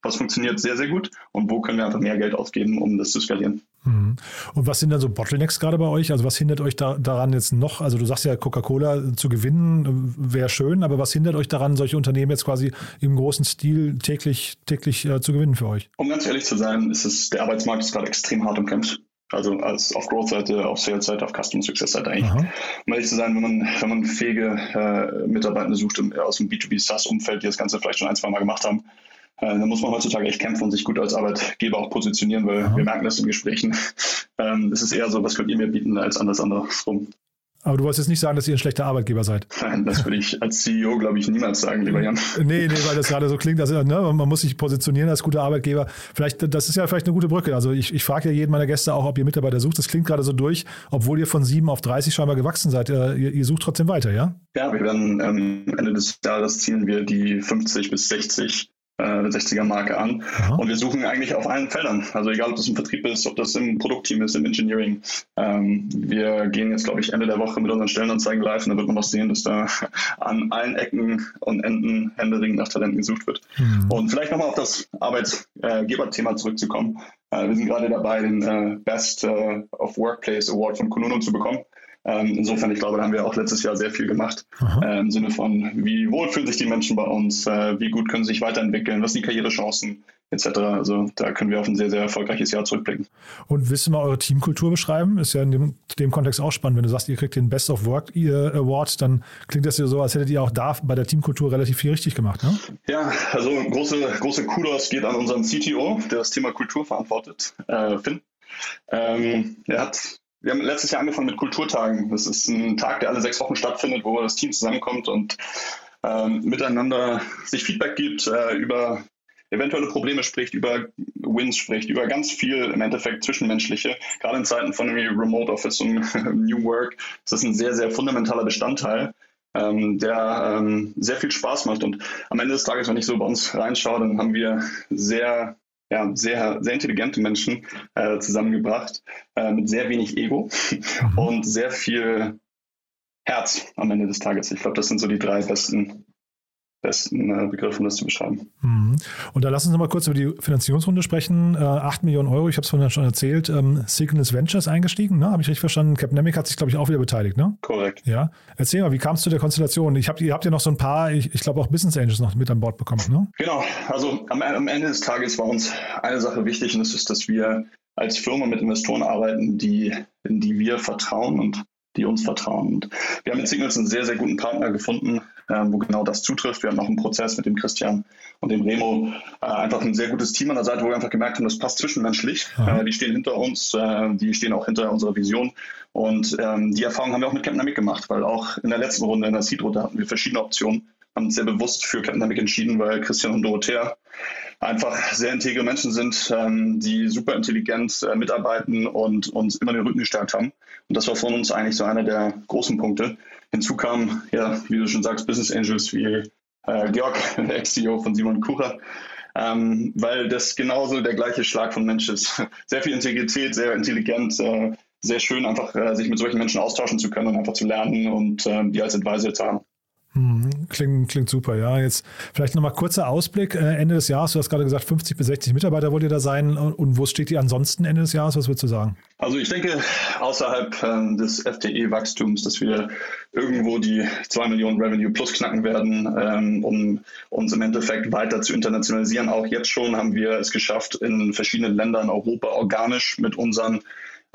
was 0.02 0.16
funktioniert 0.16 0.60
sehr, 0.60 0.78
sehr 0.78 0.88
gut 0.88 1.12
und 1.32 1.50
wo 1.50 1.62
können 1.62 1.78
wir 1.78 1.86
einfach 1.86 2.00
mehr 2.00 2.18
Geld 2.18 2.34
ausgeben, 2.34 2.82
um 2.82 2.98
das 2.98 3.12
zu 3.12 3.20
skalieren. 3.20 3.62
Mhm. 3.84 4.16
Und 4.54 4.68
was 4.68 4.80
sind 4.80 4.90
dann 4.90 5.00
so 5.00 5.10
Bottlenecks 5.10 5.60
gerade 5.60 5.78
bei 5.78 5.86
euch? 5.86 6.12
Also 6.12 6.24
was 6.24 6.38
hindert 6.38 6.62
euch 6.62 6.76
da, 6.76 6.98
daran 6.98 7.34
jetzt 7.34 7.54
noch? 7.54 7.82
Also 7.82 7.98
du 7.98 8.06
sagst 8.06 8.26
ja, 8.26 8.36
Coca-Cola 8.36 9.16
zu 9.16 9.30
gewinnen 9.30 10.14
wäre 10.18 10.50
schön, 10.50 10.84
aber 10.84 10.98
was 10.98 11.14
hindert 11.14 11.36
euch 11.36 11.48
daran, 11.48 11.76
solche 11.76 11.98
Unternehmen 11.98 12.32
jetzt 12.32 12.46
quasi 12.46 12.72
im 13.00 13.16
großen 13.16 13.46
Stil 13.46 13.98
täglich, 14.00 14.58
täglich 14.66 15.06
äh, 15.06 15.22
zu 15.22 15.34
gewinnen 15.34 15.56
für 15.56 15.68
euch? 15.68 15.90
Um 15.98 16.10
ganz 16.10 16.26
ehrlich 16.26 16.46
zu 16.46 16.58
sein, 16.58 16.92
ist 16.92 17.06
es, 17.06 17.30
der 17.30 17.44
Arbeitsmarkt 17.44 17.84
ist 17.84 17.94
gerade 17.94 18.08
extrem 18.08 18.44
hart 18.46 18.58
umkämpft. 18.58 19.02
Also 19.32 19.58
als 19.60 19.94
auf 19.94 20.08
Growth-Seite, 20.08 20.66
auf 20.66 20.80
Sales-Seite, 20.80 21.26
auf 21.26 21.34
Customer 21.34 21.62
Success-Seite 21.62 22.10
eigentlich. 22.10 22.32
Aha. 22.32 22.48
Um 22.86 22.94
ehrlich 22.94 23.10
zu 23.10 23.16
sein, 23.16 23.36
wenn 23.36 23.42
man, 23.42 23.68
wenn 23.80 23.90
man 23.90 24.06
fähige 24.06 24.58
äh, 24.74 25.28
Mitarbeiter 25.28 25.76
sucht 25.76 26.00
im, 26.00 26.14
aus 26.14 26.38
dem 26.38 26.48
B2B 26.48 26.80
SaaS-Umfeld, 26.80 27.44
die 27.44 27.48
das 27.48 27.58
Ganze 27.58 27.80
vielleicht 27.80 28.00
schon 28.00 28.08
ein, 28.08 28.16
zwei 28.16 28.30
Mal 28.30 28.40
gemacht 28.40 28.64
haben, 28.64 28.86
äh, 29.40 29.48
dann 29.48 29.68
muss 29.68 29.82
man 29.82 29.92
heutzutage 29.92 30.28
echt 30.28 30.40
kämpfen 30.40 30.64
und 30.64 30.72
sich 30.72 30.84
gut 30.84 30.98
als 30.98 31.14
Arbeitgeber 31.14 31.78
auch 31.78 31.90
positionieren, 31.90 32.48
weil 32.48 32.64
Aha. 32.64 32.76
wir 32.76 32.84
merken 32.84 33.04
das 33.04 33.20
in 33.20 33.28
Gesprächen. 33.28 33.76
Ähm, 34.40 34.72
es 34.72 34.84
ist 34.84 34.92
eher 34.92 35.10
so, 35.10 35.24
was 35.24 35.34
könnt 35.34 35.50
ihr 35.50 35.58
mir 35.58 35.66
bieten, 35.66 35.98
als 35.98 36.18
alles 36.18 36.40
andere 36.40 36.68
rum. 36.86 37.08
Aber 37.68 37.76
du 37.76 37.84
wolltest 37.84 38.00
jetzt 38.00 38.08
nicht 38.08 38.22
sagen, 38.22 38.38
dass 38.38 38.48
ihr 38.48 38.56
ein 38.56 38.60
schlechter 38.60 38.86
Arbeitgeber 38.86 39.26
seid. 39.26 39.46
Nein, 39.62 39.84
das 39.84 40.06
würde 40.06 40.16
ich 40.16 40.42
als 40.42 40.62
CEO, 40.64 40.98
glaube 41.00 41.20
ich, 41.20 41.28
niemals 41.28 41.60
sagen, 41.60 41.82
lieber 41.82 42.02
Jan. 42.02 42.18
Nee, 42.38 42.66
nee, 42.66 42.74
weil 42.88 42.96
das 42.96 43.10
gerade 43.10 43.28
so 43.28 43.36
klingt, 43.36 43.60
dass 43.60 43.70
ne, 43.72 43.84
man 43.84 44.30
muss 44.30 44.40
sich 44.42 44.56
positionieren 44.56 45.10
als 45.10 45.22
guter 45.22 45.42
Arbeitgeber. 45.42 45.88
Vielleicht, 46.16 46.54
das 46.54 46.70
ist 46.70 46.76
ja 46.76 46.88
vielleicht 46.88 47.08
eine 47.08 47.14
gute 47.14 47.28
Brücke. 47.28 47.54
Also 47.54 47.72
ich, 47.72 47.94
ich 47.94 48.06
frage 48.06 48.30
ja 48.30 48.36
jeden 48.36 48.54
meiner 48.54 48.68
Gäste 48.68 48.94
auch, 48.94 49.04
ob 49.04 49.18
ihr 49.18 49.26
Mitarbeiter 49.26 49.60
sucht. 49.60 49.78
Das 49.80 49.90
klingt 49.90 50.08
gerade 50.08 50.24
so 50.24 50.32
durch, 50.32 50.64
obwohl 50.92 51.20
ihr 51.20 51.28
von 51.28 51.44
sieben 51.44 51.70
auf 51.70 51.82
30 51.82 52.14
scheinbar 52.14 52.38
gewachsen 52.38 52.72
seid. 52.72 52.88
Ihr, 52.88 53.18
ihr 53.18 53.44
sucht 53.44 53.64
trotzdem 53.64 53.90
weiter, 53.90 54.14
ja? 54.14 54.40
Ja, 54.56 54.72
wir 54.72 54.80
werden 54.80 55.20
ähm, 55.20 55.66
Ende 55.78 55.92
des 55.92 56.20
Jahres 56.24 56.60
zielen 56.60 56.88
wir 56.88 57.04
die 57.04 57.42
50 57.42 57.92
bis 57.92 58.08
60 58.08 58.72
äh, 58.98 59.04
60er 59.04 59.64
Marke 59.64 59.98
an. 59.98 60.24
Aha. 60.24 60.56
Und 60.56 60.68
wir 60.68 60.76
suchen 60.76 61.06
eigentlich 61.06 61.36
auf 61.36 61.48
allen 61.48 61.70
Feldern. 61.70 62.06
Also 62.14 62.32
egal, 62.32 62.50
ob 62.50 62.56
das 62.56 62.68
im 62.68 62.76
Vertrieb 62.76 63.06
ist, 63.06 63.28
ob 63.28 63.36
das 63.36 63.56
im 63.56 63.78
Produktteam 63.78 64.22
ist, 64.24 64.36
im 64.36 64.46
Engineering. 64.46 65.02
Ähm, 65.36 65.90
wir 65.92 66.48
gehen 66.48 66.72
jetzt, 66.72 66.86
glaube 66.86 67.00
ich, 67.00 67.14
Ende 67.14 67.28
der 67.28 67.40
Woche 67.40 67.62
mit 67.62 67.72
unseren 67.72 67.88
Stellenanzeigen 67.88 68.44
live 68.44 68.66
und 68.66 68.72
da 68.72 68.78
wird 68.78 68.88
man 68.88 68.96
noch 68.96 69.04
sehen, 69.04 69.30
dass 69.30 69.44
da 69.44 69.68
an 70.18 70.52
allen 70.52 70.76
Ecken 70.76 71.28
und 71.40 71.64
Enden 71.64 72.12
händeringend 72.18 72.58
nach 72.58 72.70
Talenten 72.70 72.98
gesucht 72.98 73.28
wird. 73.28 73.42
Mhm. 73.58 73.92
Und 73.92 74.10
vielleicht 74.10 74.32
nochmal 74.32 74.50
auf 74.50 74.56
das 74.56 74.90
Arbeitgeberthema 75.00 76.36
zurückzukommen. 76.36 77.00
Äh, 77.30 77.48
wir 77.48 77.56
sind 77.56 77.68
gerade 77.68 77.90
dabei, 77.90 78.22
den 78.22 78.42
äh, 78.42 78.78
Best 78.84 79.24
äh, 79.24 79.64
of 79.72 79.98
Workplace 79.98 80.50
Award 80.50 80.78
von 80.78 80.90
Konuno 80.90 81.20
zu 81.20 81.32
bekommen. 81.32 81.60
Ähm, 82.08 82.38
insofern, 82.38 82.72
ich 82.72 82.80
glaube, 82.80 82.98
da 82.98 83.04
haben 83.04 83.12
wir 83.12 83.26
auch 83.26 83.36
letztes 83.36 83.64
Jahr 83.64 83.76
sehr 83.76 83.92
viel 83.92 84.08
gemacht. 84.08 84.46
Äh, 84.82 85.00
Im 85.00 85.12
Sinne 85.12 85.30
von, 85.30 85.72
wie 85.76 86.10
wohl 86.10 86.30
fühlen 86.30 86.48
sich 86.48 86.58
die 86.58 86.66
Menschen 86.66 86.96
bei 86.96 87.04
uns, 87.04 87.46
äh, 87.46 87.80
wie 87.80 87.90
gut 87.90 88.10
können 88.10 88.24
sie 88.24 88.34
sich 88.34 88.42
weiterentwickeln, 88.42 89.04
was 89.04 89.12
sind 89.12 89.26
die 89.26 89.28
Karrierechancen 89.28 90.04
etc. 90.30 90.58
Also 90.58 91.10
da 91.16 91.32
können 91.32 91.52
wir 91.52 91.60
auf 91.60 91.68
ein 91.68 91.76
sehr, 91.76 91.90
sehr 91.90 92.02
erfolgreiches 92.02 92.52
Jahr 92.52 92.66
zurückblicken. 92.66 93.08
Und 93.48 93.70
willst 93.70 93.88
du 93.88 93.92
mal 93.92 94.02
eure 94.02 94.18
Teamkultur 94.18 94.72
beschreiben? 94.72 95.18
Ist 95.18 95.34
ja 95.34 95.42
in 95.42 95.52
dem, 95.52 95.76
dem 96.00 96.12
Kontext 96.12 96.42
auch 96.42 96.52
spannend. 96.52 96.78
Wenn 96.78 96.84
du 96.84 96.90
sagst, 96.90 97.10
ihr 97.10 97.16
kriegt 97.16 97.36
den 97.36 97.50
Best 97.50 97.70
of 97.70 97.86
Work 97.86 98.12
Award, 98.16 99.02
dann 99.02 99.24
klingt 99.48 99.66
das 99.66 99.78
ja 99.78 99.88
so, 99.88 100.02
als 100.02 100.16
hättet 100.16 100.30
ihr 100.30 100.42
auch 100.42 100.52
da 100.52 100.76
bei 100.84 100.96
der 100.96 101.06
Teamkultur 101.06 101.52
relativ 101.52 101.78
viel 101.78 101.92
richtig 101.92 102.16
gemacht. 102.16 102.44
Ne? 102.44 102.58
Ja, 102.88 103.12
also 103.32 103.50
große, 103.50 104.00
große 104.20 104.46
Kudos 104.46 104.90
geht 104.90 105.06
an 105.06 105.16
unseren 105.16 105.44
CTO, 105.44 106.00
der 106.10 106.20
das 106.20 106.32
Thema 106.32 106.52
Kultur 106.52 106.86
verantwortet, 106.86 107.54
äh, 107.68 107.98
Finn. 107.98 108.22
Ähm, 108.90 109.58
er 109.68 109.82
hat 109.82 110.20
wir 110.42 110.52
haben 110.52 110.62
letztes 110.62 110.92
Jahr 110.92 111.02
angefangen 111.02 111.28
mit 111.28 111.38
Kulturtagen. 111.38 112.10
Das 112.10 112.28
ist 112.28 112.48
ein 112.48 112.78
Tag, 112.78 113.00
der 113.00 113.10
alle 113.10 113.22
sechs 113.22 113.40
Wochen 113.40 113.56
stattfindet, 113.56 114.04
wo 114.04 114.22
das 114.22 114.36
Team 114.36 114.52
zusammenkommt 114.52 115.08
und 115.08 115.38
ähm, 116.04 116.42
miteinander 116.42 117.22
sich 117.46 117.64
Feedback 117.64 117.96
gibt, 117.96 118.28
äh, 118.28 118.56
über 118.56 119.04
eventuelle 119.50 119.88
Probleme 119.88 120.24
spricht, 120.24 120.54
über 120.54 120.88
Wins 121.16 121.58
spricht, 121.58 121.90
über 121.90 122.08
ganz 122.08 122.32
viel 122.32 122.66
im 122.66 122.82
Endeffekt 122.82 123.24
Zwischenmenschliche. 123.24 123.96
Gerade 124.20 124.38
in 124.38 124.46
Zeiten 124.46 124.74
von 124.74 124.90
Remote 124.90 125.52
Office 125.52 125.80
und 125.82 126.02
New 126.48 126.64
Work 126.64 126.98
ist 127.24 127.32
das 127.32 127.44
ein 127.44 127.54
sehr, 127.54 127.74
sehr 127.74 127.92
fundamentaler 127.92 128.44
Bestandteil, 128.44 129.14
ähm, 129.54 129.98
der 130.00 130.58
ähm, 130.60 130.94
sehr 130.98 131.18
viel 131.18 131.32
Spaß 131.32 131.66
macht. 131.66 131.84
Und 131.84 132.04
am 132.30 132.40
Ende 132.40 132.54
des 132.54 132.64
Tages, 132.64 132.88
wenn 132.88 132.98
ich 132.98 133.06
so 133.06 133.18
bei 133.18 133.26
uns 133.26 133.56
reinschaue, 133.56 134.00
dann 134.00 134.18
haben 134.18 134.34
wir 134.34 134.62
sehr 134.90 135.56
ja, 135.90 136.12
sehr, 136.16 136.58
sehr 136.62 136.74
intelligente 136.74 137.22
Menschen 137.22 137.66
äh, 137.96 138.20
zusammengebracht, 138.20 139.04
äh, 139.36 139.52
mit 139.52 139.70
sehr 139.70 139.90
wenig 139.90 140.18
Ego 140.18 140.50
mhm. 140.72 141.18
und 141.18 141.44
sehr 141.46 141.72
viel 141.72 142.40
Herz 143.26 143.72
am 143.76 143.92
Ende 143.92 144.08
des 144.08 144.20
Tages. 144.20 144.52
Ich 144.52 144.62
glaube, 144.62 144.76
das 144.76 144.88
sind 144.88 145.00
so 145.00 145.08
die 145.08 145.20
drei 145.20 145.42
besten 145.42 146.07
besten 146.88 147.30
äh, 147.30 147.48
Begriff, 147.48 147.80
um 147.80 147.86
das 147.86 147.98
zu 147.98 148.06
beschreiben. 148.06 148.50
Mhm. 148.62 148.96
Und 149.34 149.46
da 149.46 149.50
lass 149.50 149.66
uns 149.66 149.74
noch 149.74 149.80
mal 149.80 149.90
kurz 149.90 150.08
über 150.08 150.14
die 150.14 150.34
Finanzierungsrunde 150.40 151.04
sprechen. 151.04 151.56
Äh, 151.56 151.60
8 151.60 152.04
Millionen 152.04 152.30
Euro, 152.30 152.48
ich 152.48 152.56
habe 152.56 152.64
es 152.64 152.70
vorhin 152.70 152.90
schon 152.90 153.04
erzählt. 153.04 153.50
Ähm, 153.50 153.84
Cygnus 153.88 154.34
Ventures 154.34 154.68
eingestiegen, 154.68 155.20
ne? 155.20 155.30
habe 155.30 155.42
ich 155.42 155.48
richtig 155.48 155.60
verstanden. 155.60 155.96
Capnemic 155.96 156.38
hat 156.38 156.48
sich, 156.48 156.56
glaube 156.56 156.70
ich, 156.72 156.78
auch 156.78 156.88
wieder 156.88 157.00
beteiligt, 157.00 157.38
ne? 157.38 157.58
Korrekt. 157.62 158.04
Ja. 158.06 158.32
Erzähl 158.56 158.82
mal, 158.82 158.92
wie 158.92 158.98
kam 158.98 159.16
es 159.16 159.22
zu 159.22 159.30
der 159.30 159.40
Konstellation? 159.40 159.96
Ich 159.98 160.08
hab, 160.08 160.22
ihr 160.22 160.34
habt 160.34 160.46
ja 160.46 160.52
noch 160.52 160.62
so 160.62 160.70
ein 160.70 160.78
paar, 160.78 161.12
ich, 161.12 161.34
ich 161.34 161.42
glaube 161.42 161.60
auch 161.60 161.68
Business 161.68 161.98
Angels 161.98 162.20
noch 162.20 162.36
mit 162.36 162.50
an 162.50 162.60
Bord 162.60 162.78
bekommen, 162.78 163.04
ne? 163.10 163.28
Genau. 163.38 163.64
Also 163.90 164.26
am, 164.30 164.42
am 164.42 164.68
Ende 164.68 164.88
des 164.88 165.02
Tages 165.02 165.38
war 165.38 165.46
uns 165.46 165.74
eine 166.02 166.22
Sache 166.22 166.46
wichtig 166.46 166.74
und 166.74 166.80
das 166.80 166.94
ist, 166.94 167.10
dass 167.10 167.28
wir 167.28 167.66
als 167.96 168.18
Firma 168.18 168.46
mit 168.46 168.62
Investoren 168.62 169.04
arbeiten, 169.04 169.58
die, 169.58 169.94
in 170.24 170.40
die 170.40 170.58
wir 170.58 170.80
vertrauen 170.80 171.40
und 171.40 171.64
die 171.98 172.06
uns 172.06 172.24
vertrauen. 172.24 172.76
Und 172.76 172.90
wir 173.24 173.34
haben 173.34 173.40
mit 173.40 173.48
Signals 173.48 173.78
einen 173.78 173.88
sehr, 173.88 174.06
sehr 174.06 174.16
guten 174.16 174.38
Partner 174.38 174.72
gefunden, 174.72 175.22
wo 175.48 175.78
genau 175.78 176.04
das 176.04 176.24
zutrifft. 176.24 176.64
Wir 176.64 176.70
haben 176.70 176.78
noch 176.78 176.88
einen 176.88 176.98
Prozess 176.98 177.38
mit 177.38 177.46
dem 177.46 177.56
Christian 177.56 178.06
und 178.40 178.50
dem 178.50 178.62
Remo, 178.62 179.14
äh, 179.42 179.46
einfach 179.46 179.82
ein 179.82 179.94
sehr 179.94 180.10
gutes 180.10 180.34
Team 180.34 180.50
an 180.50 180.56
der 180.56 180.66
Seite, 180.66 180.84
wo 180.84 180.88
wir 180.88 180.96
einfach 180.96 181.10
gemerkt 181.10 181.38
haben, 181.38 181.46
das 181.46 181.60
passt 181.60 181.80
zwischenmenschlich. 181.80 182.48
Äh, 182.58 182.84
die 182.84 182.94
stehen 182.94 183.14
hinter 183.14 183.36
uns, 183.38 183.74
äh, 183.74 184.10
die 184.16 184.34
stehen 184.34 184.54
auch 184.54 184.66
hinter 184.66 184.92
unserer 184.92 185.16
Vision. 185.16 185.54
Und 185.94 186.38
ähm, 186.40 186.74
die 186.74 186.84
Erfahrung 186.84 187.14
haben 187.14 187.22
wir 187.22 187.28
auch 187.28 187.34
mit 187.34 187.44
Capnamic 187.44 187.76
gemacht, 187.76 188.10
weil 188.10 188.24
auch 188.24 188.58
in 188.60 188.70
der 188.70 188.80
letzten 188.80 189.06
Runde, 189.06 189.28
in 189.28 189.34
der 189.34 189.42
Seed-Runde 189.42 189.82
hatten 189.84 189.98
wir 189.98 190.06
verschiedene 190.06 190.44
Optionen 190.44 190.90
haben 191.18 191.26
uns 191.26 191.36
sehr 191.36 191.46
bewusst 191.46 191.84
für 191.84 192.04
Captain 192.04 192.22
entschieden, 192.32 192.78
weil 192.78 193.02
Christian 193.02 193.34
und 193.34 193.42
Dorothea 193.42 193.98
einfach 194.60 195.14
sehr 195.14 195.34
integre 195.34 195.64
Menschen 195.64 195.92
sind, 195.92 196.34
ähm, 196.36 196.80
die 196.80 197.08
super 197.08 197.36
intelligent 197.36 198.04
äh, 198.04 198.16
mitarbeiten 198.16 198.88
und 198.88 199.30
uns 199.30 199.56
immer 199.56 199.74
den 199.74 199.86
Rücken 199.86 200.00
gestärkt 200.00 200.34
haben. 200.34 200.52
Und 200.90 200.98
das 200.98 201.08
war 201.08 201.16
von 201.16 201.34
uns 201.34 201.52
eigentlich 201.52 201.76
so 201.76 201.84
einer 201.84 202.04
der 202.04 202.34
großen 202.48 202.78
Punkte. 202.78 203.18
Hinzu 203.52 203.76
kamen, 203.76 204.24
ja, 204.32 204.60
wie 204.70 204.78
du 204.78 204.88
schon 204.88 205.04
sagst, 205.04 205.28
Business 205.28 205.52
Angels 205.52 205.94
wie 205.94 206.24
äh, 206.66 206.92
Georg, 206.92 207.18
der 207.38 207.58
Ex-CEO 207.58 208.00
von 208.02 208.16
Simon 208.16 208.42
Kucher, 208.42 208.80
ähm, 209.36 209.94
weil 209.96 210.28
das 210.28 210.56
genauso 210.56 211.02
der 211.02 211.16
gleiche 211.16 211.44
Schlag 211.44 211.74
von 211.74 211.86
Mensch 211.86 212.10
ist. 212.10 212.42
Sehr 212.66 212.82
viel 212.82 212.94
Integrität, 212.94 213.54
sehr 213.54 213.74
intelligent, 213.74 214.40
äh, 214.40 214.72
sehr 215.02 215.20
schön, 215.20 215.46
einfach 215.46 215.76
äh, 215.76 215.96
sich 215.96 216.10
mit 216.10 216.18
solchen 216.18 216.40
Menschen 216.40 216.60
austauschen 216.60 216.98
zu 216.98 217.10
können 217.10 217.28
und 217.28 217.38
einfach 217.38 217.54
zu 217.54 217.68
lernen 217.68 218.12
und 218.12 218.46
äh, 218.48 218.64
die 218.70 218.82
als 218.82 218.96
Advisor 218.96 219.34
zu 219.34 219.46
haben. 219.46 219.60
Klingt, 220.70 221.10
klingt 221.10 221.30
super, 221.30 221.56
ja. 221.56 221.80
Jetzt 221.80 222.06
vielleicht 222.34 222.56
nochmal 222.56 222.74
kurzer 222.74 223.08
Ausblick. 223.08 223.56
Äh, 223.56 223.76
Ende 223.76 223.96
des 223.96 224.08
Jahres, 224.08 224.34
du 224.34 224.40
hast 224.40 224.50
gerade 224.50 224.64
gesagt, 224.64 224.84
50 224.84 225.18
bis 225.18 225.28
60 225.28 225.54
Mitarbeiter 225.54 225.92
wollt 225.92 226.04
ihr 226.04 226.10
da 226.10 226.20
sein. 226.20 226.58
Und 226.58 226.98
wo 226.98 227.06
steht 227.06 227.32
ihr 227.32 227.40
ansonsten 227.40 227.86
Ende 227.86 228.02
des 228.02 228.14
Jahres? 228.14 228.36
Was 228.36 228.48
würdest 228.48 228.64
du 228.64 228.68
sagen? 228.68 228.98
Also 229.20 229.38
ich 229.38 229.50
denke, 229.50 229.80
außerhalb 230.20 230.84
ähm, 230.84 231.18
des 231.18 231.42
FTE-Wachstums, 231.42 232.44
dass 232.44 232.62
wir 232.62 232.90
irgendwo 233.32 233.80
die 233.80 234.08
2 234.30 234.50
Millionen 234.50 234.82
Revenue 234.82 235.12
plus 235.12 235.34
knacken 235.34 235.64
werden, 235.64 236.08
ähm, 236.20 236.64
um 236.64 237.00
uns 237.30 237.54
im 237.54 237.62
Endeffekt 237.62 238.12
weiter 238.12 238.42
zu 238.42 238.54
internationalisieren. 238.54 239.30
Auch 239.30 239.48
jetzt 239.48 239.70
schon 239.70 239.96
haben 239.96 240.14
wir 240.14 240.32
es 240.32 240.52
geschafft, 240.52 240.96
in 240.96 241.34
verschiedenen 241.34 241.76
Ländern 241.76 242.10
Europa 242.10 242.48
organisch 242.50 243.18
mit 243.18 243.36
unseren 243.36 243.82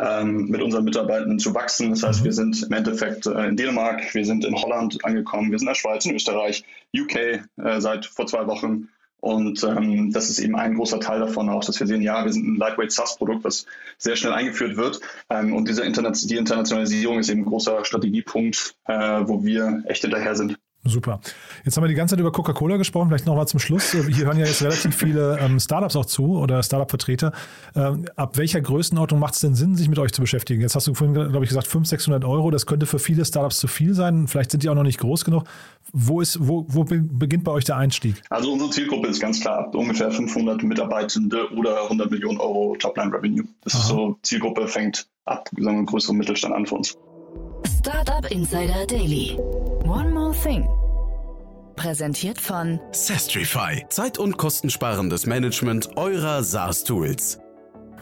ähm, 0.03 0.49
mit 0.49 0.61
unseren 0.61 0.85
Mitarbeitenden 0.85 1.39
zu 1.39 1.55
wachsen. 1.55 1.91
Das 1.91 2.03
heißt, 2.03 2.21
mhm. 2.21 2.25
wir 2.25 2.33
sind 2.33 2.63
im 2.63 2.73
Endeffekt 2.73 3.27
äh, 3.27 3.47
in 3.47 3.57
Dänemark, 3.57 4.15
wir 4.15 4.25
sind 4.25 4.45
in 4.45 4.57
Holland 4.57 5.05
angekommen, 5.05 5.51
wir 5.53 5.59
sind 5.59 5.69
in 5.69 5.73
der 5.73 5.79
Schweiz, 5.79 6.05
in 6.05 6.15
Österreich, 6.15 6.65
UK 6.97 7.15
äh, 7.17 7.41
seit 7.79 8.07
vor 8.07 8.27
zwei 8.27 8.47
Wochen. 8.47 8.89
Und 9.21 9.63
ähm, 9.63 10.11
das 10.13 10.31
ist 10.31 10.41
eben 10.41 10.57
ein 10.57 10.75
großer 10.75 10.99
Teil 10.99 11.21
davon 11.21 11.49
auch, 11.49 11.65
dass 11.65 11.79
wir 11.79 11.87
sehen, 11.87 12.03
ja, 12.03 12.25
wir 12.25 12.33
sind 12.33 12.45
ein 12.45 12.57
Lightweight 12.57 12.91
SaaS-Produkt, 12.91 13.45
was 13.45 13.67
sehr 13.97 14.17
schnell 14.17 14.33
eingeführt 14.33 14.77
wird. 14.77 15.01
Ähm, 15.31 15.55
und 15.55 15.69
diese 15.69 15.85
Interna 15.85 16.11
die 16.11 16.37
Internationalisierung 16.37 17.21
ist 17.21 17.31
eben 17.31 17.43
ein 17.43 17.47
großer 17.47 17.85
Strategiepunkt, 17.85 18.75
äh, 18.87 19.21
wo 19.23 19.45
wir 19.45 19.85
echt 19.87 20.03
hinterher 20.03 20.35
sind. 20.35 20.59
Super. 20.85 21.21
Jetzt 21.65 21.77
haben 21.77 21.85
wir 21.85 21.89
die 21.89 21.95
ganze 21.95 22.15
Zeit 22.17 22.21
über 22.21 22.33
Coca-Cola 22.33 22.77
gesprochen, 22.77 23.09
vielleicht 23.09 23.27
nochmal 23.27 23.47
zum 23.47 23.61
Schluss. 23.61 23.93
Hier 23.93 24.27
hören 24.27 24.39
ja 24.39 24.47
jetzt 24.47 24.63
relativ 24.63 24.97
viele 24.97 25.39
ähm, 25.39 25.61
Startups 25.61 25.95
auch 25.95 26.07
zu 26.07 26.37
oder 26.39 26.61
Startup-Vertreter. 26.61 27.33
Ähm, 27.77 28.07
ab 28.17 28.37
welcher 28.37 28.61
Größenordnung 28.61 29.21
macht 29.21 29.35
es 29.35 29.41
denn 29.41 29.55
Sinn, 29.55 29.77
sich 29.77 29.89
mit 29.89 30.01
euch 30.01 30.13
zu 30.13 30.21
beschäftigen? 30.21 30.61
Jetzt 30.61 30.75
hast 30.75 30.89
du 30.89 30.95
vorhin, 30.95 31.15
glaube 31.15 31.45
ich, 31.45 31.51
gesagt, 31.51 31.69
500, 31.69 31.89
600 31.89 32.25
Euro. 32.25 32.51
Das 32.51 32.67
könnte 32.67 32.87
für 32.87 32.99
viele 32.99 33.25
Startups 33.25 33.59
zu 33.59 33.69
viel 33.69 33.95
sein. 33.95 34.27
Vielleicht 34.27 34.51
sind 34.51 34.65
die 34.65 34.71
auch 34.71 34.75
noch 34.75 34.83
nicht 34.83 34.99
groß 34.99 35.25
genug. 35.25 35.45
Wo, 35.93 36.21
ist, 36.21 36.39
wo, 36.41 36.67
wo 36.69 36.83
beginnt 36.83 37.45
bei 37.45 37.53
euch 37.53 37.65
der 37.65 37.77
Einstieg? 37.77 38.21
Also 38.31 38.53
unsere 38.53 38.71
Zielgruppe 38.71 39.07
ist 39.07 39.21
ganz 39.21 39.41
klar 39.41 39.73
ungefähr 39.73 40.11
500 40.11 40.65
Mitarbeitende 40.65 41.49
oder 41.53 41.85
100 41.85 42.11
Millionen 42.11 42.41
Euro 42.41 42.75
Topline-Revenue. 42.77 43.45
Das 43.63 43.75
Aha. 43.75 43.83
ist 43.83 43.89
so, 43.89 44.19
Zielgruppe 44.23 44.67
fängt 44.67 45.07
ab 45.27 45.49
sagen 45.57 45.79
wir, 45.79 45.87
größeren 45.87 46.17
Mittelstand 46.17 46.55
an 46.55 46.67
für 46.67 46.75
uns. 46.75 46.97
Startup 47.67 48.31
Insider 48.31 48.87
Daily. 48.87 49.37
One 49.85 50.11
more 50.11 50.33
thing. 50.33 50.69
Präsentiert 51.77 52.41
von 52.41 52.81
Sestrify. 52.93 53.85
Zeit- 53.89 54.19
und 54.19 54.37
kostensparendes 54.37 55.27
Management 55.27 55.97
eurer 55.97 56.43
SaaS-Tools. 56.43 57.39